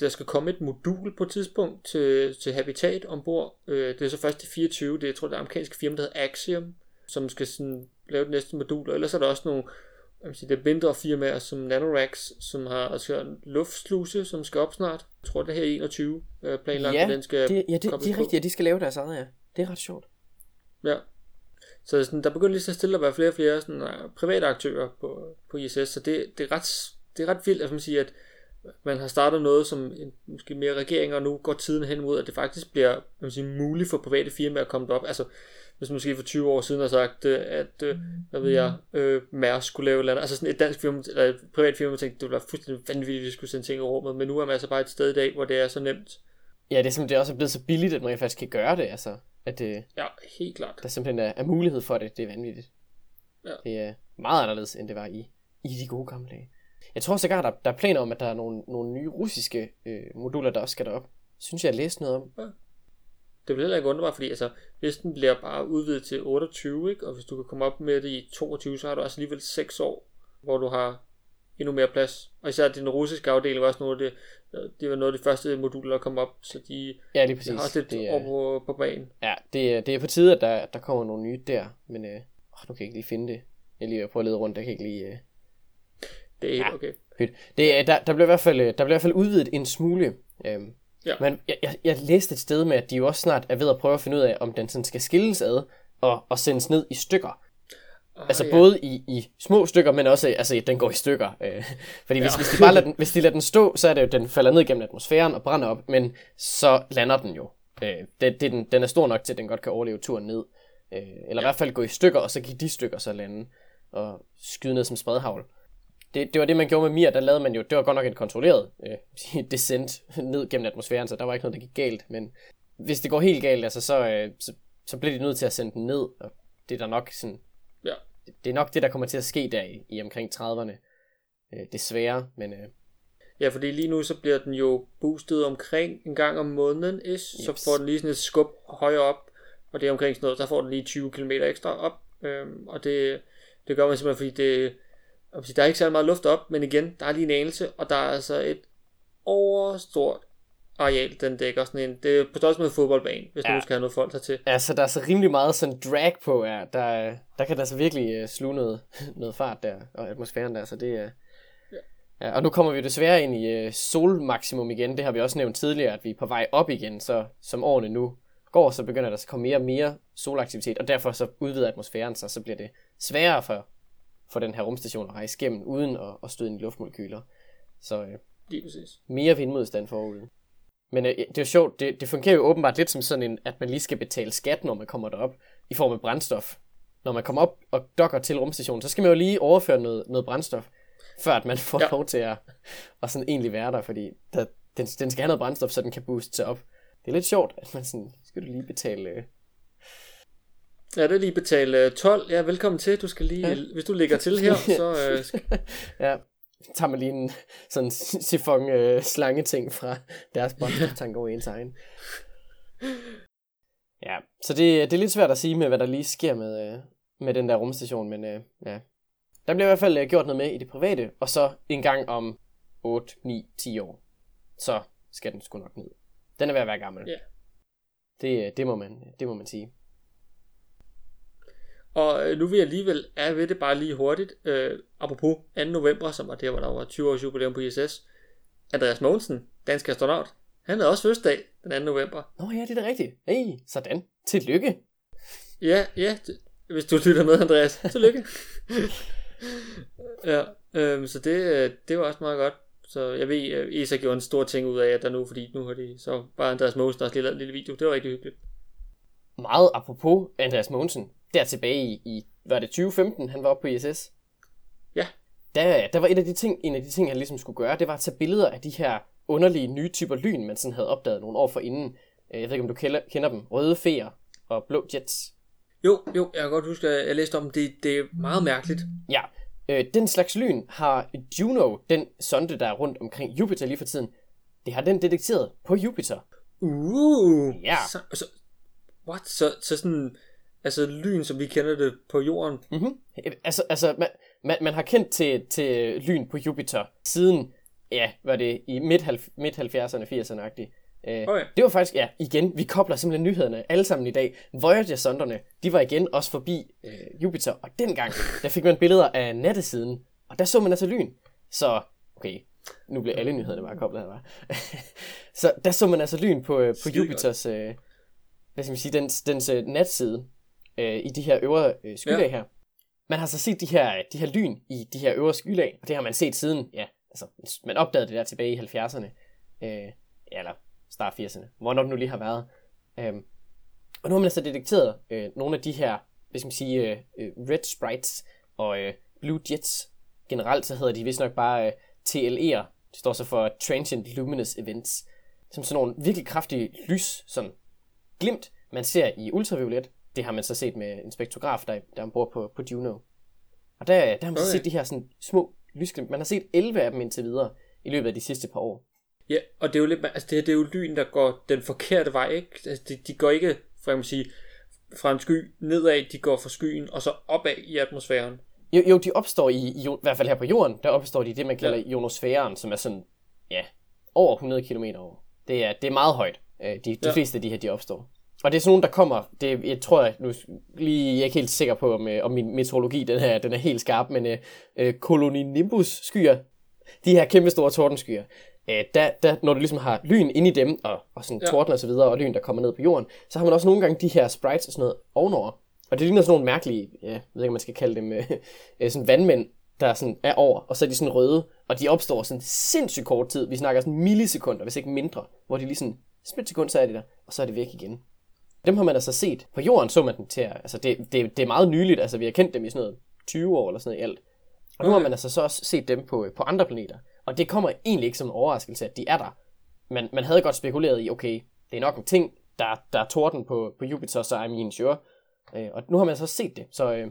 [0.00, 3.58] der skal komme et modul på et tidspunkt til, til Habitat ombord.
[3.66, 5.96] Øh, det er så først i 24, det er, jeg tror, det er amerikanske firma,
[5.96, 6.74] der hedder Axiom,
[7.06, 8.88] som skal sådan lave det næste modul.
[8.88, 9.64] Og ellers er der også nogle
[10.24, 14.60] jeg sige, det er mindre firmaer som Nanorax, som har altså en luftsluse, som skal
[14.60, 15.06] op snart.
[15.22, 17.82] Jeg tror, det er her i 21 øh, planlagt, ja, den skal det, ja, det,
[17.82, 19.26] det er rigtigt, at de skal lave deres eget, ja.
[19.56, 20.06] Det er ret sjovt.
[20.84, 20.96] Ja.
[21.84, 24.46] Så sådan, der begynder lige så stille at være flere og flere sådan, uh, private
[24.46, 27.80] aktører på, på ISS, så det, det er ret det er ret vildt, at man
[27.80, 28.12] siger, at
[28.84, 32.20] man har startet noget som en, måske mere regering, og nu går tiden hen mod,
[32.20, 35.04] at det faktisk bliver man sige, muligt for private firmaer at komme op.
[35.06, 35.24] Altså,
[35.78, 37.98] hvis man måske for 20 år siden har sagt, øh, at, øh,
[38.30, 41.02] hvad ved jeg, øh, Mærsk skulle lave et eller andet, altså sådan et dansk firma,
[41.08, 43.78] eller et privat firma, tænkte, det ville være fuldstændig vanvittigt, at vi skulle sende ting
[43.78, 45.68] i rummet, men nu er man altså bare et sted i dag, hvor det er
[45.68, 46.20] så nemt.
[46.70, 48.76] Ja, det er simpelthen det er også blevet så billigt, at man faktisk kan gøre
[48.76, 49.16] det, altså.
[49.46, 50.06] At det, Ja,
[50.38, 50.78] helt klart.
[50.82, 52.70] der simpelthen er, er mulighed for det, det er vanvittigt.
[53.44, 53.50] Ja.
[53.64, 55.30] Det er meget anderledes, end det var i,
[55.64, 56.50] i de gode gamle dage.
[56.94, 59.72] Jeg tror sågar, der, der er planer om, at der er nogle, nogle nye russiske
[59.86, 61.10] øh, moduler, der også skal derop.
[61.38, 62.32] Synes jeg, jeg læste noget om.
[63.48, 66.90] Det vil heller ikke undre mig, fordi altså, hvis den bliver bare udvidet til 28,
[66.90, 67.06] ikke?
[67.06, 69.40] og hvis du kan komme op med det i 22, så har du altså alligevel
[69.40, 70.08] 6 år,
[70.40, 71.02] hvor du har
[71.58, 72.32] endnu mere plads.
[72.42, 74.18] Og især den russiske afdeling var også noget af det,
[74.80, 77.38] det var noget af de første moduler, der kom op, så de, Ja, lige de
[77.38, 77.52] præcis.
[77.52, 79.12] har også lidt det, over er, på, på banen.
[79.22, 81.66] ja, det, er, det er på tide, at der, der kommer nogle nye der.
[81.86, 82.20] Men øh,
[82.68, 83.40] nu kan jeg ikke lige finde det.
[83.80, 85.06] Jeg lige ved at prøve at lede rundt, jeg kan ikke lige...
[85.06, 85.16] Øh,
[86.44, 86.74] Det er helt Ja.
[86.74, 86.92] okay.
[87.18, 87.30] Pyt.
[87.56, 89.48] Det, er- der, der, blev i hvert fald, øh, der blev i hvert fald udvidet
[89.52, 90.14] en smule.
[90.46, 90.74] Øhm,
[91.06, 91.14] Ja.
[91.20, 93.68] Men jeg, jeg, jeg læste et sted med, at de jo også snart er ved
[93.68, 95.62] at prøve at finde ud af, om den sådan skal skilles ad
[96.00, 97.28] og, og sendes ned i stykker.
[98.16, 98.50] Ah, Altså ja.
[98.50, 101.30] både i, i små stykker, men også, altså den går i stykker.
[101.40, 101.64] Øh,
[102.06, 102.36] fordi hvis, Ja.
[102.36, 104.28] hvis, de bare lader den, hvis de lader den stå, så er det jo, den
[104.28, 107.50] falder ned gennem atmosfæren og brænder op, men så lander den jo.
[107.82, 107.88] Øh,
[108.20, 110.44] det, det, den, den er stor nok til, at den godt kan overleve turen ned.
[110.94, 113.46] Øh, eller i hvert fald gå i stykker, og så kan de stykker så lande
[113.92, 115.44] og skyde ned som spredhavl.
[116.14, 117.94] Det, det var det, man gjorde med Mir, der lavede man jo, det var godt
[117.94, 121.74] nok en kontrolleret øh, descent ned gennem atmosfæren, så der var ikke noget, der gik
[121.74, 122.32] galt, men
[122.76, 124.52] hvis det går helt galt, altså, så, øh, så,
[124.86, 126.32] så bliver de nødt til at sende den ned, og
[126.68, 127.40] det er der nok sådan,
[127.84, 127.94] Ja.
[128.44, 130.72] det er nok det, der kommer til at ske der i, i omkring 30'erne.
[131.54, 132.68] Øh, desværre, men øh,
[133.40, 137.20] Ja, fordi lige nu så bliver den jo boostet omkring en gang om måneden, is,
[137.20, 139.30] så får den lige sådan et skub højere op,
[139.72, 141.92] og det er omkring sådan noget, så får den lige 20 km ekstra op,
[142.22, 143.20] øhm, og det,
[143.68, 144.74] det gør man simpelthen, fordi det,
[145.56, 147.90] der er ikke særlig meget luft op, men igen, der er lige en anelse, og
[147.90, 148.60] der er altså et
[149.24, 150.20] overstort
[150.78, 153.50] areal, den dækker sådan en, det er på størrelse med en fodboldbane, hvis ja.
[153.50, 153.56] Ja.
[153.56, 154.38] du skal have noget folk her til.
[154.46, 156.64] altså, der er så rimelig meget sådan drag på, ja.
[156.72, 158.80] der, der kan der så virkelig øh, sluge noget,
[159.16, 161.10] noget fart der, og atmosfæren der, så det er...
[162.20, 164.96] Ja, og nu kommer vi desværre ind i øh, solmaksimum igen.
[164.96, 167.00] Det har vi også nævnt tidligere, at vi er på vej op igen.
[167.00, 168.16] Så som årene nu
[168.52, 172.14] går, så begynder der at komme mere og mere solaktivitet, og derfor så udvider atmosfæren
[172.14, 173.66] sig, så bliver det sværere for,
[174.30, 177.20] for den her rumstation at rejse igennem, uden at, at støde ind i luftmolekyler.
[177.80, 178.18] Så øh,
[178.50, 179.00] Lige præcis.
[179.06, 180.28] mere vindmodstand forude.
[180.92, 183.38] Men øh, det er jo sjovt, det, det fungerer jo åbenbart lidt som sådan en,
[183.44, 185.34] at man lige skal betale skat, når man kommer derop,
[185.70, 186.58] i form af brændstof.
[187.04, 190.04] Når man kommer op og dokker til rumstationen, så skal man jo lige overføre noget,
[190.08, 190.68] noget brændstof,
[191.20, 191.84] før at man får Ja.
[191.84, 191.90] ja.
[191.90, 192.38] lov til at,
[193.02, 195.90] at sådan egentlig være der, fordi der, den, den skal have noget brændstof, så den
[195.90, 196.58] kan booste sig op.
[197.04, 199.24] Det er lidt sjovt, at man sådan, skal du lige betale...
[200.96, 202.30] Øh, Ja, det er lige betale øh, 12.
[202.30, 203.02] Ja, velkommen til.
[203.02, 203.54] Du skal lige, ja.
[203.54, 203.72] Ja.
[203.72, 205.40] hvis du ligger til her, så øh, skal,
[206.00, 206.16] ja,
[206.74, 207.30] tager man lige en
[207.70, 209.96] sådan sifon øh, slange ting fra
[210.34, 211.76] deres brændstoftank over ens egen.
[214.02, 216.72] Ja, så det, det er lidt svært at sige med, hvad der lige sker med,
[216.72, 216.78] øh,
[217.20, 218.80] med den der rumstation, men øh, ja.
[219.46, 221.82] Der bliver i hvert fald øh, gjort noget med i det private, og så en
[221.82, 222.38] gang om
[222.82, 224.02] 8, 9, 10 år,
[224.58, 225.90] så skal den sgu nok ned.
[226.38, 227.04] Den er ved at være gammel.
[227.06, 227.18] Ja.
[228.20, 229.72] Det, øh, det, må man, det må man sige.
[231.94, 234.34] Og øh, nu vil jeg alligevel er ved det bare lige hurtigt.
[234.44, 235.64] Øh, apropos 2.
[235.64, 238.06] november, som var der, hvor der var 20 års jubilæum på ISS.
[238.72, 241.78] Andreas Mogensen, dansk astronaut, han havde også fødselsdag den 2.
[241.78, 242.22] november.
[242.38, 243.14] Nå ja, det er da rigtigt.
[243.26, 244.04] Hey, sådan.
[244.26, 244.78] Tillykke.
[245.60, 246.18] Ja, ja,
[246.66, 247.80] hvis du lytter med, Andreas.
[247.92, 248.24] Tillykke.
[250.24, 252.54] ja, øh, så det, øh, det var også meget godt.
[252.88, 255.50] Så jeg ved, øh, ESA gjorde en stor ting ud af, at der nu, fordi
[255.54, 257.74] nu har de så bare Andreas Mogensen også lige lavet en lille video.
[257.74, 258.36] Det var rigtig hyggeligt.
[259.38, 263.68] meget apropos Andreas Mogensen, der tilbage i, i var det 2015, han var oppe på
[263.68, 264.12] ISS?
[264.94, 265.06] Ja.
[265.54, 267.78] Der, der var et af de ting, en af de ting, han ligesom skulle gøre,
[267.78, 270.88] det var at tage billeder af de her underlige nye typer lyn, man sådan havde
[270.88, 271.96] opdaget nogle år forinden.
[272.34, 273.40] Øh, Jeg ved ikke, om du kender, kender dem.
[273.50, 274.10] Røde feer
[274.48, 275.34] og blå jets.
[275.84, 277.74] Jo, jo, jeg kan godt huske, at jeg læste om det.
[277.82, 278.80] Det er meget mærkeligt.
[279.10, 279.22] Ja,
[279.68, 283.84] øh, den slags lyn har Juno, den sonde, der er rundt omkring Jupiter lige for
[283.84, 284.08] tiden,
[284.66, 286.18] det har den detekteret på Jupiter.
[286.60, 287.76] Uh, Ja.
[287.92, 288.24] Så, så,
[289.08, 289.28] what?
[289.28, 290.16] Så, så sådan,
[290.64, 292.58] altså lyn, som vi kender det på jorden.
[292.70, 292.98] Mm-hmm.
[293.44, 294.08] Altså, altså man,
[294.44, 297.52] man, man har kendt til, til lyn på Jupiter siden,
[297.92, 299.04] ja, var det i midt,
[299.36, 300.80] midt 70'erne, 80'erne-agtigt.
[301.08, 301.44] Øh, Okay.
[301.56, 304.36] Det var faktisk, ja, igen, vi kobler simpelthen nyhederne alle sammen i dag.
[304.52, 309.36] Voyager-sonderne, de var igen også forbi øh, Jupiter, og dengang, der fik man billeder af
[309.36, 311.10] nattesiden, og der så man altså lyn.
[311.50, 311.80] Så,
[312.16, 312.40] okay,
[312.88, 314.24] nu bliver alle nyhederne bare koblet her, var.
[315.40, 316.88] så der så man altså lyn på, øh, på.
[316.88, 317.74] Jupiters, øh,
[318.54, 320.24] hvad skal man sige, dens, dens øh, natside,
[320.78, 322.28] øh, i de her øvre øh, skylag Ja.
[322.28, 322.44] her.
[323.08, 325.88] Man har så set de her, de her lyn i de her øvre skylag, og
[325.88, 327.26] det har man set siden, ja, altså,
[327.64, 329.06] man opdagede det der tilbage i 70'erne,
[329.62, 329.92] øh,
[330.26, 330.52] eller
[330.90, 332.46] start 80'erne, hvornår det nu lige har været.
[332.98, 333.22] Øh,
[334.02, 335.98] og nu har man altså detekteret øh, nogle af de her,
[336.30, 338.24] hvad skal man sige, øh, øh red sprites
[338.56, 339.90] og øh, blue jets.
[340.28, 341.72] Generelt så hedder de vist nok bare øh,
[342.08, 342.64] TLE'er.
[342.90, 345.08] Det står så for Transient Luminous Events.
[345.50, 347.52] Som sådan nogle virkelig kraftige lys, sådan
[348.20, 349.90] glimt, man ser i ultraviolet.
[350.16, 352.98] Det har man så set med en spektrograf, der, der er ombord på, på Juno.
[353.80, 354.52] Og der, der har man okay.
[354.52, 356.10] set de her sådan små lysglimt.
[356.10, 357.50] Man har set 11 af dem indtil videre
[357.84, 358.84] i løbet af de sidste par år.
[359.28, 361.44] Ja, og det er jo lidt, altså det, her, det er jo lyn, der går
[361.48, 362.50] den forkerte vej, ikke?
[362.66, 364.24] Altså de, de går ikke, for jeg sige,
[364.96, 368.40] fra en sky nedad, de går fra skyen, og så opad i atmosfæren.
[368.72, 371.30] Jo, jo de opstår i, i, i hvert fald her på jorden, der opstår de
[371.30, 371.82] i det, man kalder ja.
[371.82, 373.04] ionosfæren, som er sådan,
[373.50, 373.64] ja,
[374.14, 375.24] over 100 km over.
[375.48, 376.40] Det er, det er meget højt.
[376.62, 377.12] Øh, de, de ja.
[377.12, 378.10] fleste af de her, de opstår.
[378.44, 380.32] Og det er sådan nogle, der kommer, det, jeg tror, jeg, nu
[380.74, 383.52] lige, jeg er ikke helt sikker på, om, øh, om min meteorologi, den her, den
[383.52, 384.38] er helt skarp, men øh,
[384.76, 386.36] øh koloninimbus skyer,
[387.04, 388.22] de her kæmpe store tordenskyer,
[388.70, 391.46] øh, der, der, når du ligesom har lyn inde i dem, og, og sådan ja.
[391.46, 393.66] torden og så videre, og lyn, der kommer ned på jorden, så har man også
[393.66, 395.50] nogle gange de her sprites og sådan noget ovenover.
[395.90, 398.12] Og det ligner sådan nogle mærkelige, ja, jeg ved ikke, om man skal kalde dem,
[398.80, 399.46] øh, sådan vandmænd,
[399.80, 403.06] der sådan er over, og så er de sådan røde, og de opstår sådan sindssygt
[403.06, 403.48] kort tid.
[403.48, 405.98] Vi snakker sådan millisekunder, hvis ikke mindre, hvor de lige sådan,
[406.46, 408.00] sekund, så er de der, og så er det væk igen.
[408.66, 409.46] Dem har man altså set.
[409.54, 412.24] På jorden så man dem til, altså det, det, det er meget nyligt, altså vi
[412.24, 414.20] har kendt dem i sådan noget 20 år eller sådan noget i alt.
[414.78, 416.98] Og nu har man altså så også set dem på, på andre planeter.
[417.26, 419.36] Og det kommer egentlig ikke som en overraskelse, at de er der.
[419.88, 423.06] Men man havde godt spekuleret i, okay, det er nok en ting, der, der er
[423.08, 424.96] torden på, på Jupiter, så I mean sure.
[425.54, 427.10] Øh, og nu har man så set det, så øh,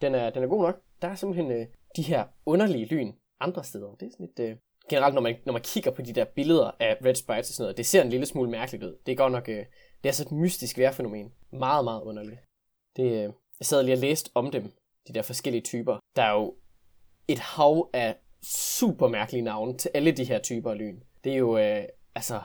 [0.00, 0.80] den, er, den er god nok.
[1.02, 3.94] Der er simpelthen øh, de her underlige lyn andre steder.
[4.00, 4.50] Det er sådan lidt...
[4.50, 4.56] Øh,
[4.88, 7.64] generelt, når man, når man kigger på de der billeder af red sprites og sådan
[7.64, 8.96] noget, det ser en lille smule mærkeligt ud.
[9.06, 9.48] Det er godt nok...
[9.48, 9.64] Øh,
[10.06, 11.32] det er så et mystisk vejrfænomen.
[11.52, 12.40] Meget, meget underligt.
[12.96, 14.72] Det, øh, jeg sad lige og læste om dem,
[15.08, 15.98] de der forskellige typer.
[16.16, 16.54] Der er jo
[17.28, 21.00] et hav af super mærkelige navne til alle de her typer af lyn.
[21.24, 22.40] Det er jo, øh, altså,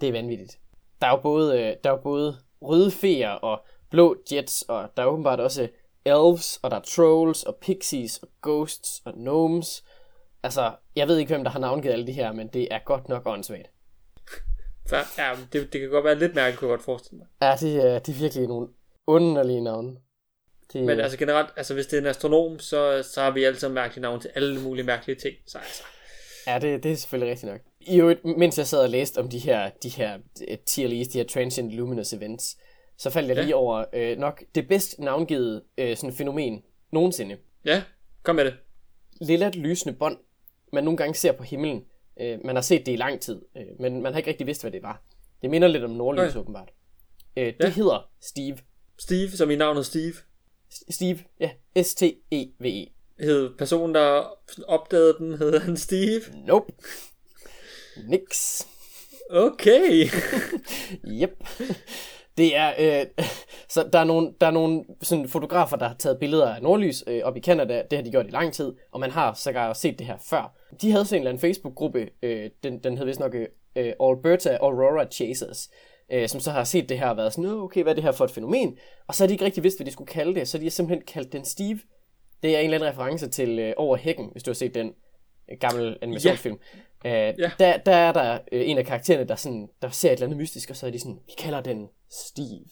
[0.00, 0.60] det er vanvittigt.
[1.00, 4.90] Der er jo både, øh, der er jo både røde feer og blå jets, og
[4.96, 5.68] der er åbenbart også
[6.04, 9.84] elves, og der er trolls, og pixies, og ghosts, og gnomes.
[10.42, 13.08] Altså, jeg ved ikke, hvem der har navngivet alle de her, men det er godt
[13.08, 13.70] nok åndssvagt.
[15.18, 17.26] Ja, det, det kan godt være lidt mærkeligt, kunne jeg godt forestille mig.
[17.42, 18.68] Ja, det, er, det er virkelig nogle
[19.06, 19.96] underlige navne.
[20.72, 20.84] Det...
[20.84, 24.02] Men altså generelt, altså hvis det er en astronom, så, så har vi altid mærkelige
[24.02, 25.36] navne til alle mulige mærkelige ting.
[25.46, 25.82] Så altså.
[26.46, 27.60] Ja, det, det er selvfølgelig rigtigt nok.
[27.80, 31.18] I øvrigt, mens jeg sad og læste om de her, de her uh, TLEs, de
[31.18, 32.56] her Transient Luminous Events,
[32.98, 33.42] så faldt jeg ja.
[33.42, 37.36] lige over øh, nok det bedst navngivet øh, sådan fænomen nogensinde.
[37.64, 37.82] Ja,
[38.22, 38.54] kom med det.
[39.20, 40.16] Lilla lysende bånd,
[40.72, 41.84] man nogle gange ser på himlen.
[42.20, 44.62] Øh, man har set det i lang tid, øh, men man har ikke rigtig vidst,
[44.62, 45.02] hvad det var.
[45.42, 46.40] Det minder lidt om nordlys, okay.
[46.40, 46.68] åbenbart.
[47.36, 47.70] Øh, det ja.
[47.70, 48.58] hedder Steve.
[48.98, 50.14] Steve, som i navnet Steve?
[50.90, 51.50] Steve, ja.
[51.82, 52.86] S-T-E-V-E.
[52.86, 52.92] -E.
[53.24, 54.24] Hed personen, der
[54.68, 56.20] opdagede den, hed han Steve?
[56.46, 56.72] Nope.
[58.08, 58.60] Nix.
[59.30, 60.06] Okay.
[61.22, 61.44] yep.
[62.40, 63.06] Det er, øh,
[63.74, 67.04] så der er nogle, der er nogle sådan fotografer, der har taget billeder af nordlys
[67.06, 67.82] øh, op i Canada.
[67.90, 70.56] Det har de gjort i lang tid, og man har så set det her før.
[70.82, 74.58] De havde sådan en eller anden Facebook-gruppe, øh, den, den hed vist nok øh, Alberta
[74.60, 75.70] Aurora Chasers,
[76.12, 78.12] øh, som så har set det her og været sådan, okay, hvad er det her
[78.12, 78.78] for et fænomen?
[79.08, 80.70] Og så har de ikke rigtig vidst, hvad de skulle kalde det, så de har
[80.70, 81.80] simpelthen kaldt den Steve.
[82.42, 84.92] Det er en eller anden reference til øh, Over Hækken, hvis du har set den
[85.50, 86.58] øh, gammel animationsfilm.
[86.74, 86.78] Ja.
[87.04, 87.50] Øh, ja.
[87.58, 90.38] der, der er der øh, en af karaktererne, der, sådan, der ser et eller andet
[90.38, 92.64] mystisk, og så er de sådan, vi kalder den Steve.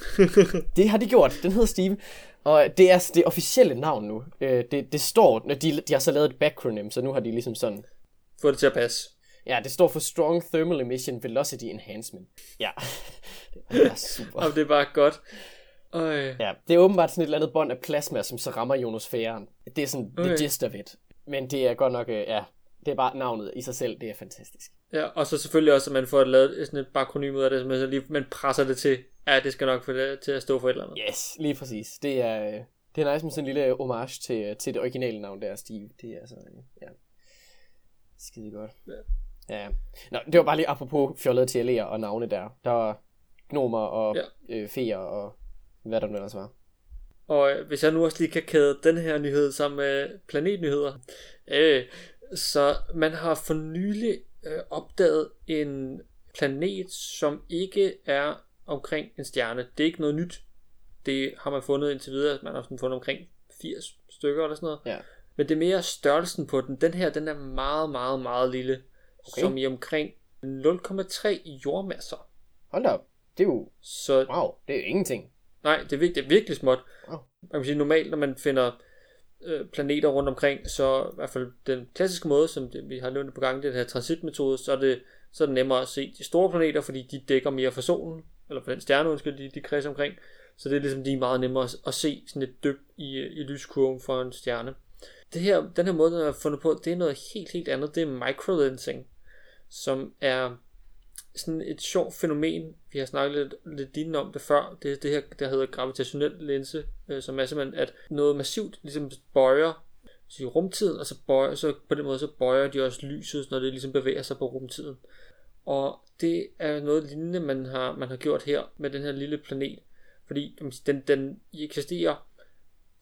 [0.76, 1.38] det har de gjort.
[1.42, 1.96] Den hedder Steve.
[2.44, 4.22] Og det er det officielle navn nu.
[4.40, 7.30] Øh, det, det står, de, de har så lavet et backronym, så nu har de
[7.30, 7.84] ligesom sådan...
[8.42, 9.10] Få det til at passe.
[9.46, 12.28] Ja, det står for Strong Thermal Emission Velocity Enhancement.
[12.60, 12.70] Ja,
[13.70, 14.40] det er super.
[14.40, 15.20] Og det er bare godt.
[15.92, 16.34] Øj.
[16.40, 19.48] Ja, det er åbenbart sådan et eller andet bånd af plasma, som så rammer ionosfæren.
[19.76, 20.28] Det er sådan okay.
[20.28, 20.96] the gist of it.
[21.26, 22.42] Men det er godt nok, øh, ja,
[22.86, 24.70] det er bare navnet i sig selv, det er fantastisk.
[24.92, 27.60] Ja, og så selvfølgelig også, at man får lavet sådan et bakronym ud af det,
[27.60, 30.42] så man, lige, man presser det til, ja, det skal nok få det til at
[30.42, 30.98] stå for et eller andet.
[31.08, 31.98] Yes, lige præcis.
[32.02, 32.60] Det er, øh,
[32.96, 35.56] det er nice med sådan en lille homage til, øh, til det originale navn der,
[35.56, 35.88] Steve.
[36.00, 36.36] Det er altså,
[36.82, 36.86] ja,
[38.18, 38.70] skide godt.
[38.88, 38.92] Ja.
[39.48, 39.68] Ja,
[40.10, 42.48] Nå, det var bare lige apropos fjollede TL'er og navne der.
[42.64, 43.02] Der var
[43.50, 44.56] gnomer og ja.
[44.56, 45.36] øh, feer og
[45.82, 46.52] hvad der nu ellers var.
[47.28, 50.92] Og øh, hvis jeg nu også lige kan kæde den her nyhed sammen med planetnyheder.
[51.48, 51.84] Øh,
[52.34, 56.00] så man har for nylig øh, opdaget en
[56.34, 58.34] planet, som ikke er
[58.66, 59.66] omkring en stjerne.
[59.78, 60.42] Det er ikke noget nyt.
[61.06, 62.38] Det har man fundet indtil videre.
[62.42, 63.28] Man har fundet omkring
[63.62, 64.80] 80 stykker eller sådan noget.
[64.86, 64.98] Ja.
[65.36, 66.76] Men det er mere størrelsen på den.
[66.76, 68.82] Den her, den er meget, meget, meget lille.
[69.18, 69.40] Okay.
[69.40, 70.10] Som i omkring
[70.44, 71.28] 0,3
[71.64, 72.28] jordmasser.
[72.68, 73.06] Hold da op.
[73.38, 73.70] Det er jo...
[73.80, 74.26] Så...
[74.34, 75.30] Wow, det er jo ingenting.
[75.62, 76.78] Nej, det er, virkelig, det er virkelig småt.
[77.08, 77.18] Wow.
[77.42, 78.72] Man kan sige, normalt, når man finder
[79.46, 83.10] øh, planeter rundt omkring, så i hvert fald den klassiske måde, som det, vi har
[83.10, 85.00] nævnt på gang, det her transitmetode, så er det,
[85.32, 88.22] så er det nemmere at se de store planeter, fordi de dækker mere for solen,
[88.48, 90.14] eller for den stjerne, undskyld, de, de kredser omkring.
[90.56, 93.18] Så det er ligesom de er meget nemmere at, at se sådan et dyb i,
[93.18, 94.74] i lyskurven for en stjerne.
[95.32, 97.94] Det her, den her måde, den er fundet på, det er noget helt, helt andet.
[97.94, 99.06] Det er microlensing,
[99.68, 100.56] som er
[101.36, 102.76] sådan et sjovt fænomen.
[102.92, 104.78] Vi har snakket lidt, lidt lignende om det før.
[104.82, 108.78] Det er det her, der hedder gravitationel linse, øh, som er simpelthen, at noget massivt
[108.82, 109.86] ligesom bøjer
[110.28, 113.58] sige, rumtiden, og så, bøjer, så på den måde så bøjer de også lyset, når
[113.58, 114.96] det ligesom bevæger sig på rumtiden.
[115.66, 119.38] Og det er noget lignende, man har, man har gjort her med den her lille
[119.38, 119.78] planet.
[120.26, 122.26] Fordi den, den eksisterer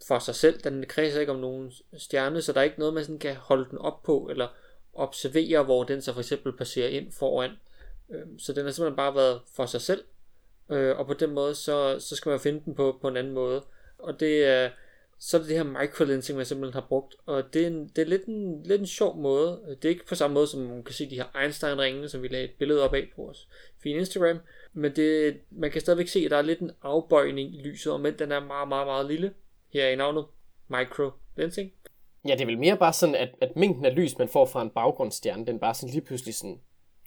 [0.06, 0.60] for sig selv.
[0.60, 3.70] Den kredser ikke om nogen stjerne, så der er ikke noget, man sådan kan holde
[3.70, 4.48] den op på, eller
[4.94, 7.50] observere, hvor den så for eksempel passerer ind foran.
[8.10, 10.04] Øhm, så den har simpelthen bare været for sig selv,
[10.70, 13.32] øh, og på den måde, så, så skal man finde den på, på en anden
[13.32, 13.62] måde.
[13.98, 14.70] Og det er,
[15.18, 18.02] så er det det her microlensing, man simpelthen har brugt, og det er, en, det
[18.02, 19.60] er lidt, en, lidt en sjov måde.
[19.68, 22.28] Det er ikke på samme måde, som man kan se de her Einstein-ringene, som vi
[22.28, 23.48] lagde et billede op af på vores
[23.82, 24.38] fine Instagram,
[24.72, 28.00] men det, man kan stadigvæk se, at der er lidt en afbøjning i lyset, og
[28.00, 29.32] men den er meget, meget, meget lille.
[29.72, 30.24] Her i navnet
[30.68, 31.72] microlensing.
[32.28, 34.62] Ja, det er vel mere bare sådan, at, at mængden af lys, man får fra
[34.62, 36.60] en baggrundsstjerne, den bare sådan lige pludselig sådan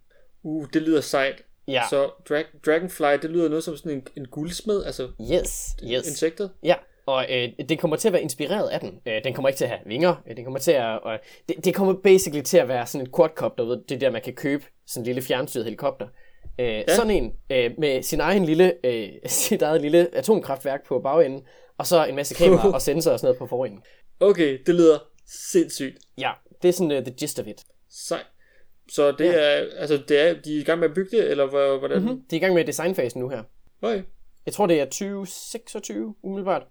[0.44, 1.42] Uh, det lyder sejt.
[1.68, 1.84] Ja.
[1.90, 6.08] Så drag- Dragonfly, det lyder noget som sådan en, en guldsmed, altså Yes, yes.
[6.08, 6.52] insektet.
[6.64, 6.76] Ja,
[7.06, 9.00] og øh, det kommer til at være inspireret af den.
[9.06, 10.16] Øh, den kommer ikke til at have vinger.
[10.30, 11.00] Øh, den kommer til at...
[11.06, 14.22] Øh, det, det kommer basically til at være sådan et quadcopter, ved, det der, man
[14.22, 14.64] kan købe.
[14.88, 16.08] Sådan en lille fjernstyret helikopter.
[16.60, 16.96] Øh, ja.
[16.96, 21.42] Sådan en øh, med sin egen lille, øh, sit eget lille atomkraftværk på bagenden,
[21.78, 23.82] og så en masse kameraer og sensorer og sådan noget på forenden.
[24.20, 25.00] Okay, det lyder
[25.52, 27.64] sindssygt Ja, det er sådan uh, the gist of it.
[27.90, 28.26] sejt.
[28.94, 29.32] Så det Ja.
[29.34, 32.02] er, altså det er, de er i gang med at bygge det, eller hvor- hvordan?
[32.02, 32.24] Mm-hmm.
[32.32, 33.44] De er i gang med designfasen nu her.
[33.82, 34.04] Okay.
[34.46, 36.68] Jeg tror, det er 2026 umiddelbart.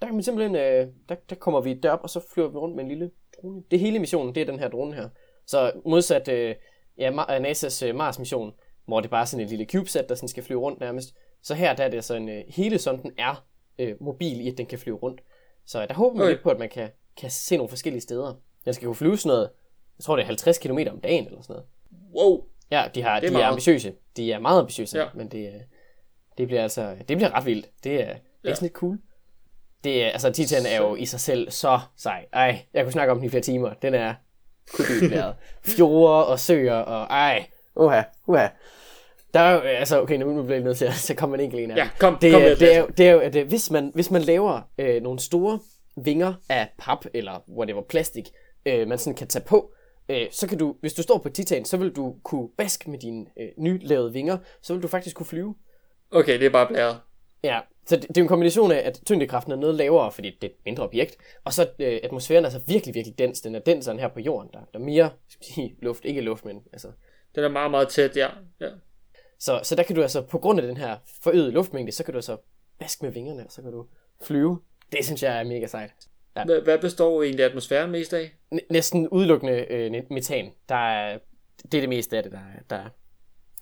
[0.00, 2.76] Der kan man simpelthen, øh, der, der kommer vi derop, og så flyver vi rundt
[2.76, 3.10] med en lille
[3.42, 3.62] drone.
[3.70, 5.08] Det hele missionen, det er den her drone her.
[5.46, 6.54] Så modsat øh,
[6.98, 8.52] ja, øh, NASA's øh, Mars-mission,
[8.86, 11.14] hvor det bare er sådan en lille CubeSat, der sådan skal flyve rundt nærmest.
[11.42, 13.44] Så her der er det sådan, øh, hele sonden er
[13.78, 15.20] øh, mobil i, at den kan flyve rundt.
[15.66, 16.32] Så der håber man Okay.
[16.32, 16.88] lidt på, at man kan,
[17.20, 18.34] kan se nogle forskellige steder.
[18.64, 19.50] Den skal kunne flyve sådan noget,
[20.00, 21.66] jeg tror det er 50 km om dagen eller sådan noget.
[22.14, 22.44] Wow.
[22.70, 23.48] Ja, de, har, Det er de er meget.
[23.48, 23.92] ambitiøse.
[24.16, 25.04] De er meget ambitiøse, Ja.
[25.14, 25.60] men det, øh,
[26.38, 27.68] det bliver altså, det bliver ret vildt.
[27.84, 28.54] Det er, det er Ja.
[28.54, 28.98] sådan lidt cool.
[29.84, 32.26] det er, altså Titan er jo i sig selv så sej.
[32.32, 33.72] Ej, jeg kunne snakke om den i flere timer.
[33.82, 34.14] Den er
[34.74, 35.34] kubiklæret.
[35.76, 37.46] Fjorde og søer og ej,
[37.76, 38.48] uha, uha.
[39.34, 41.62] Der er jo, altså, okay, nu, bliver jeg nødt til at så kommer en enkelt
[41.62, 43.36] en af Ja, kom, det, kom er, med det, er, jo- det er jo, at
[43.36, 45.58] øh, hvis man, hvis man laver øh, nogle store
[45.96, 48.28] vinger af pap eller whatever, plastik,
[48.66, 49.72] øh, man sådan kan tage på,
[50.10, 52.98] øh, så kan du, hvis du står på titan, så vil du kunne baske med
[52.98, 55.54] dine øh, nylavede vinger, så vil du faktisk kunne flyve.
[56.10, 57.00] Okay, det er bare blæret.
[57.44, 60.44] Ja, så det, det er en kombination af, at tyngdekraften er noget lavere, fordi det
[60.44, 63.40] er et mindre objekt, og så øh, atmosfæren er så virkelig, virkelig dens.
[63.40, 64.50] Den er denseren her på jorden.
[64.52, 66.88] Der, der er mere skal sige, luft, ikke luft, men altså...
[67.34, 68.28] Den er meget, meget tæt, ja.
[68.60, 68.68] ja.
[69.38, 72.12] Så, så der kan du altså, på grund af den her forøgede luftmængde, så kan
[72.12, 72.36] du altså
[72.78, 73.86] baske med vingerne, og så kan du
[74.22, 74.60] flyve.
[74.92, 76.09] Det synes jeg er mega sejt.
[76.36, 76.44] Ja.
[76.44, 78.32] Hvad, hvad består egentlig atmosfæren mest af?
[78.54, 80.52] N- næsten udelukkende øh, metan.
[80.68, 81.18] Der er,
[81.62, 82.62] det er det meste af det, der er.
[82.70, 82.88] Der er.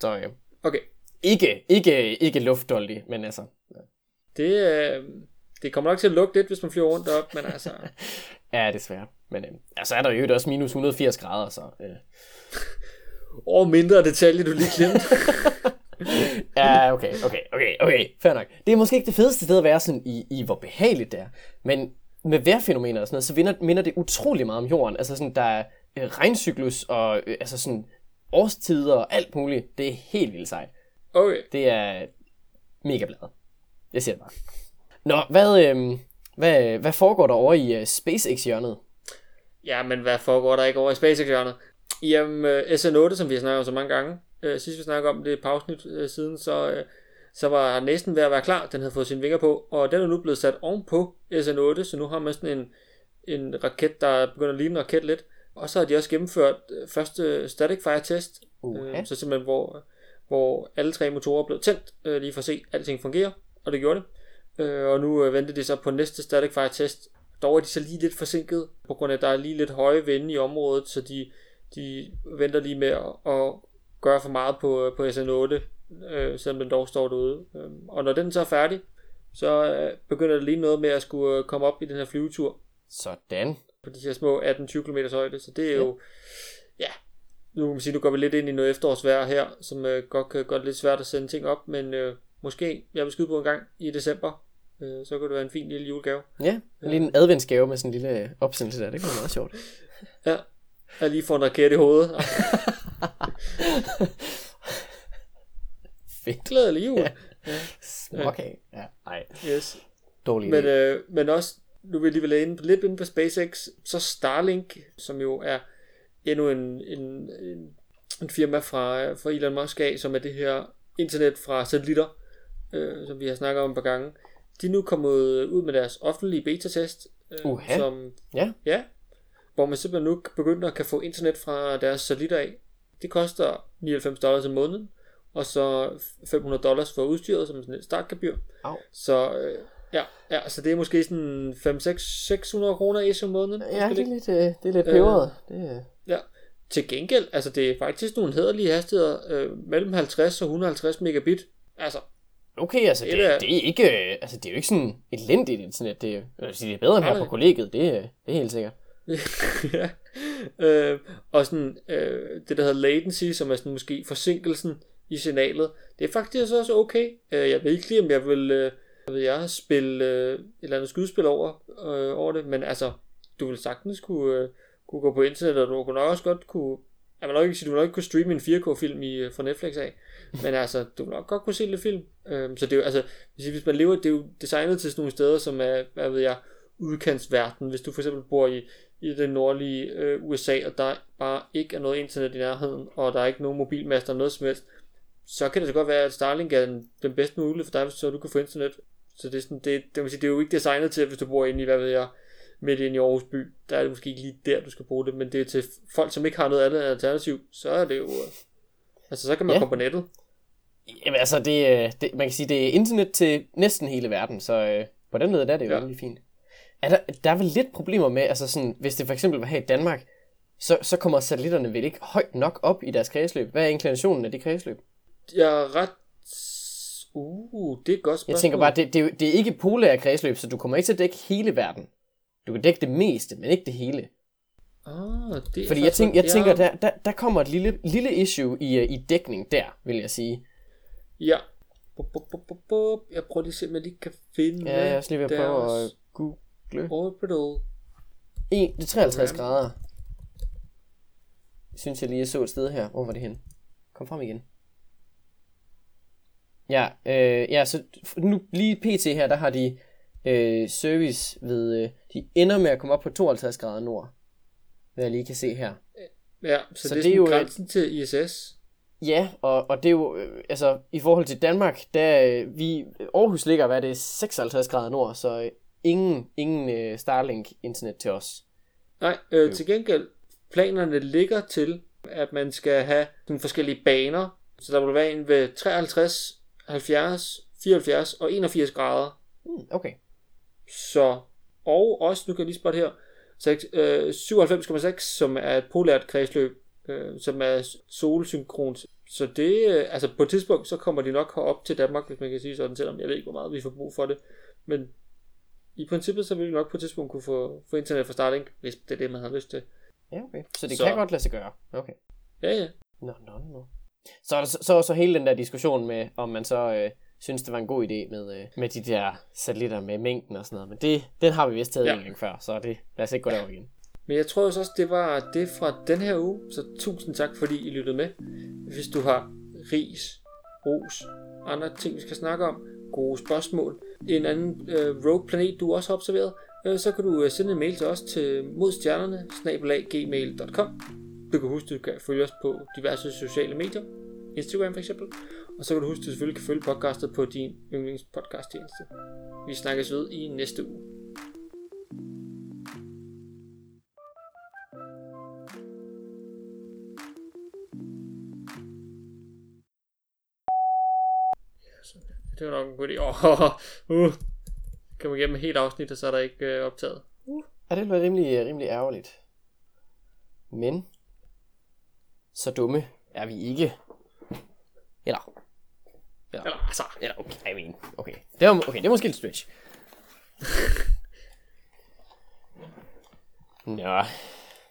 [0.01, 0.29] Så øh,
[0.63, 0.79] Okay,
[1.23, 3.41] ikke, ikke, ikke luftdoldig, men altså...
[3.75, 3.79] Ja.
[4.37, 5.03] det, øh,
[5.61, 7.71] det kommer nok til at lugte lidt, hvis man flyver rundt op, men altså...
[8.53, 9.07] Ja, desværre.
[9.31, 11.61] Men øh, altså er der jo også minus 180 grader, så...
[11.81, 11.95] Øh.
[13.47, 14.99] Åh, mindre detalje, du lige glemte.
[16.57, 18.47] Ja, okay, okay, okay, okay, fair nok.
[18.67, 21.19] Det er måske ikke det fedeste sted at være sådan i, i hvor behageligt det
[21.19, 21.27] er,
[21.65, 21.93] men
[22.23, 24.97] med vejrfænomener og sådan noget, så minder, minder det utrolig meget om jorden.
[24.97, 25.63] Altså sådan, der er
[25.97, 27.85] øh, regncyklus og øh, altså sådan
[28.31, 29.77] årstider og alt muligt.
[29.77, 30.69] Det er helt vildt sejt.
[31.13, 32.05] Okay, Det er
[32.85, 33.29] mega bladet.
[33.93, 34.31] Jeg siger det bare.
[35.05, 35.99] Nå, hvad, øh,
[36.37, 38.77] hvad, hvad foregår der over i øh, SpaceX-hjørnet?
[39.65, 41.55] ja, men hvad foregår der ikke over i SpaceX-hjørnet?
[42.01, 45.09] Jamen, øh, SN8, som vi har snakket om så mange gange, øh, sidst vi snakkede
[45.09, 46.85] om det et par afsnit øh, siden, så, øh,
[47.39, 48.67] så var næsten ved at være klar.
[48.67, 51.95] Den havde fået sine vinger på, og den er nu blevet sat ovenpå SN8, så
[51.97, 52.73] nu har man sådan en,
[53.27, 55.25] en raket, der begynder at ligne en raket lidt.
[55.55, 58.99] Og så har de også gennemført øh, første static fire test, Uha.
[58.99, 59.83] øh, så simpelthen hvor,
[60.27, 63.31] hvor alle tre motorer blev tændt, øh, lige for at se, at alting fungerer,
[63.63, 64.01] og det gjorde
[64.57, 64.65] det.
[64.65, 67.09] Øh, og nu øh, venter de så på næste static fire test.
[67.41, 69.69] Dog er de så lige lidt forsinket, på grund af, at der er lige lidt
[69.69, 71.31] høje vinde i området, så de,
[71.75, 73.53] de venter lige med at, at
[74.01, 75.59] gøre for meget på, på SN8,
[76.09, 77.45] øh, selvom den dog står derude.
[77.55, 78.81] Øh, og når den så er færdig,
[79.33, 82.05] så øh, begynder det lige noget med at skulle øh, komme op i den her
[82.05, 82.57] flyvetur
[82.89, 83.55] Sådan.
[83.83, 85.99] på de her små 18-20 km højde, så det er jo,
[86.79, 86.89] ja,
[87.53, 90.03] nu kan man sige, nu går vi lidt ind i noget efterårsvejr her, som øh,
[90.03, 93.11] godt kan gøre det lidt svært at sende ting op, men øh, måske, jeg vil
[93.11, 94.43] skyde på en gang i december,
[94.81, 96.21] øh, så kan det være en fin lille julegave.
[96.43, 98.89] Ja, en lille adventsgave med sådan en lille øh, opsendelse der.
[98.89, 99.55] Det kunne være meget sjovt.
[100.25, 100.37] Ja,
[101.01, 102.11] jeg lige får en raket i hovedet.
[106.23, 106.43] Fedt.
[106.43, 106.99] Glædelig jul.
[108.25, 108.53] Okay.
[108.73, 109.25] Ja, nej.
[109.47, 109.77] Yes.
[110.25, 113.99] Dårlig Men, øh, men også, nu vil jeg lige inde, lidt inde på SpaceX, så
[113.99, 115.59] Starlink, som jo er
[116.25, 116.99] endnu en, en,
[117.41, 117.69] en,
[118.21, 122.17] en firma fra, fra Elon Musk af, som er det her internet fra satellitter,
[122.73, 124.11] øh, som vi har snakket om et par gange.
[124.61, 125.09] De er nu kommet
[125.45, 127.77] ud med deres offentlige beta-test, øh, Uha.
[127.77, 128.51] som, Ja.
[128.65, 128.83] ja,
[129.55, 132.55] hvor man simpelthen nu begynder at kan få internet fra deres satellitter af.
[133.01, 134.89] Det koster 99 dollars om måneden,
[135.33, 135.89] og så
[136.27, 138.35] 500 dollars for udstyret som sådan et startgebyr.
[138.63, 138.75] Au.
[138.91, 139.57] Så øh,
[139.93, 143.63] ja, ja, så det er måske sådan 5-600 kroner ish om måneden.
[143.71, 144.29] Ja, det er lidt.
[144.29, 145.31] øh, det er lidt peberet.
[145.49, 145.81] Det er...
[146.07, 146.17] ja.
[146.69, 151.39] Til gengæld, altså det er faktisk nogle hederlige hastigheder, øh, mellem 50 og 150 megabit.
[151.77, 151.99] Altså,
[152.57, 154.95] Okay, altså det, Det er- det, er ikke, øh, altså det er jo ikke sådan
[155.11, 156.01] elendigt internet.
[156.01, 158.51] Det er, sige, det er bedre end her på kollegiet, det, er- det er helt
[158.51, 158.73] sikkert.
[159.73, 159.89] ja.
[160.59, 160.99] Øh,
[161.31, 166.07] og sådan, øh, det der hedder latency, som er sådan måske forsinkelsen i signalet, det
[166.07, 167.11] er faktisk også okay.
[167.31, 168.71] Øh, jeg ved ikke lige, om jeg vil, øh,
[169.05, 172.91] hvad ved jeg, spille øh, et eller andet skydespil over, øh, over det, men altså,
[173.39, 174.49] du vil sagtens kunne, øh,
[174.87, 176.77] kunne gå på internet, og du kunne nok også godt kunne,
[177.21, 179.43] jeg vil nok ikke sige, du vil nok ikke kunne streame en 4K-film i, fra
[179.43, 179.95] Netflix af,
[180.43, 182.03] men altså, du vil nok godt kunne se lidt film.
[182.27, 183.03] Øh, så det er jo, altså,
[183.35, 186.09] hvis hvis man lever, det er jo designet til sådan nogle steder, som er, hvad
[186.09, 186.35] ved jeg,
[186.79, 187.69] udkantsverden.
[187.69, 188.67] Hvis du for eksempel bor i,
[189.01, 193.13] i det nordlige øh, USA, og der bare ikke er noget internet i nærheden, og
[193.13, 194.65] der er ikke nogen mobilmaster eller noget som helst,
[195.31, 197.83] så kan det så godt være, at Starlink er den, den bedste mulighed for dig,
[197.83, 198.71] hvis så du kan få internet.
[199.15, 201.25] Så det er, sådan, det, det, sige, det er jo ikke designet til, hvis du
[201.25, 202.07] bor inde i, hvad ved jeg,
[202.59, 205.05] midt inde i Aarhus by, der er det måske ikke lige der, du skal bruge
[205.05, 205.63] det, men det er til
[205.95, 208.31] folk, som ikke har noget andet alternativ, så er det jo, øh,
[209.11, 209.59] altså så kan man Ja.
[209.59, 210.03] komme på nettet.
[211.05, 214.39] Jamen altså, det, øh, det, man kan sige, det er internet til næsten hele verden,
[214.39, 215.85] så øh, på den måde der er det jo Ja.
[215.85, 215.93] ja.
[215.99, 216.19] fint.
[216.81, 219.47] Er der, der er vel lidt problemer med, altså sådan, hvis det for eksempel var
[219.47, 220.05] her i Danmark,
[220.59, 223.51] så, så kommer satellitterne vel ikke højt nok op i deres kredsløb.
[223.51, 224.79] Hvad er inklinationen af det kredsløb?
[225.35, 225.89] Jeg er ret...
[227.13, 228.33] Uh, det er et godt spørgsmål.
[228.33, 230.85] Jeg tænker bare, det, det, er det er ikke polære kredsløb, så du kommer ikke
[230.87, 231.87] til at dække hele verden.
[232.47, 234.09] Du kan dække det meste, men ikke det hele.
[234.85, 236.29] Ah, det er Fordi jeg, faktisk- tænk, jeg ja.
[236.29, 239.95] tænker, der, der, der kommer et lille, lille issue i, øh, i dækning der, vil
[239.95, 240.45] jeg sige.
[241.19, 241.37] Ja.
[241.97, 242.05] Jeg
[243.31, 245.31] prøver lige at se, om jeg lige kan finde Ja, jeg er også lige ved
[245.31, 246.87] at prøve at google.
[246.91, 247.63] Orbital.
[248.51, 249.45] En, det er 53 Program.
[249.45, 249.69] grader.
[251.77, 252.89] Synes jeg lige, jeg så et sted her.
[252.89, 253.41] Hvor var det hen?
[253.93, 254.43] Kom frem igen.
[256.69, 257.83] Ja, øh, ja, så
[258.17, 259.77] nu lige pt her, der har de
[260.25, 264.09] øh, service ved, øh, de ender med at komme op på 52 grader nord.
[264.93, 265.73] Hvad jeg lige kan se her.
[266.43, 268.55] Ja, så, Så det er, det er jo, øh, grænsen til ISS.
[269.01, 272.85] Ja, og, og det er jo, øh, altså i forhold til Danmark, der øh, vi,
[273.13, 275.51] Aarhus ligger, hvad er det, 56 grader nord, så øh,
[275.83, 278.43] ingen, ingen øh, Starlink internet til os.
[279.01, 280.07] Nej, øh, til gengæld,
[280.51, 284.39] planerne ligger til, at man skal have nogle forskellige baner.
[284.59, 286.38] Så der vil være en ved 53,
[286.69, 289.21] 70, 74 og 81 grader.
[289.43, 289.93] Hmm, okay.
[290.91, 291.21] Så,
[291.65, 292.91] og også, nu kan jeg lige spotte her,
[293.37, 298.85] seks- øh, 97,6, som er et polært kredsløb, øh, som er solsynkront.
[299.09, 302.19] Så det, øh, altså på et tidspunkt, så kommer de nok herop til Danmark, hvis
[302.19, 304.17] man kan sige sådan, selvom jeg ved ikke, hvor meget vi får brug for det.
[304.65, 304.89] Men
[305.75, 308.53] i princippet, så vil vi nok på et tidspunkt kunne få, få internet fra Starlink,
[308.61, 309.61] hvis det er det, man har lyst til.
[310.11, 310.43] Ja, okay.
[310.57, 311.51] Så det Så- kan godt lade sig gøre.
[311.73, 311.93] Okay.
[312.41, 312.67] Ja, ja.
[313.01, 313.65] Nå, nå, nå.
[314.23, 316.91] Så er der så, så, så hele den der diskussion med, om man så øh,
[317.19, 320.45] synes, det var en god idé med, øh, med de der satellitter med mængden og
[320.45, 320.69] sådan noget.
[320.69, 321.93] Men det, den har vi vist taget Ja.
[321.97, 323.67] en gang før, så det, lad os ikke gå derover igen.
[324.05, 326.39] Men jeg tror også, det var det fra den her uge.
[326.51, 328.09] Så tusind tak, fordi I lyttede med.
[328.73, 329.31] Hvis du har
[329.73, 330.21] ris,
[330.65, 331.03] ros,
[331.45, 332.61] andre ting, vi skal snakke om,
[332.93, 333.79] gode spørgsmål,
[334.09, 336.33] en anden øh, rogue planet, du også har observeret,
[336.65, 339.25] øh, så kan du øh, sende en mail til os til modstjernerne,
[339.89, 340.81] gmail.com.
[341.33, 343.83] Du kan huske, at du kan følge os på diverse sociale medier,
[344.37, 345.07] Instagram for eksempel.
[345.59, 348.83] Og så kan du huske, at du selvfølgelig kan følge podcastet på din yndlingspodcast-tjeneste.
[349.47, 350.81] Vi snakkes ved i næste uge.
[362.39, 362.97] Det var nok en god idé.
[362.97, 364.13] Oh, uh.
[364.99, 367.01] Kan man igennem et helt afsnit, og så er der ikke øh, optaget.
[367.25, 367.43] Uh.
[367.71, 369.19] Ja, det bliver rimelig, øh, rimelig ærgerligt.
[370.49, 370.85] Men,
[372.33, 373.75] så dumme er vi ikke.
[375.05, 375.31] Eller,
[376.33, 378.15] Eller, altså, eller okay, I mean, okay.
[378.39, 379.47] Det er, okay, det er måske lidt stretch.
[383.65, 384.03] Nå,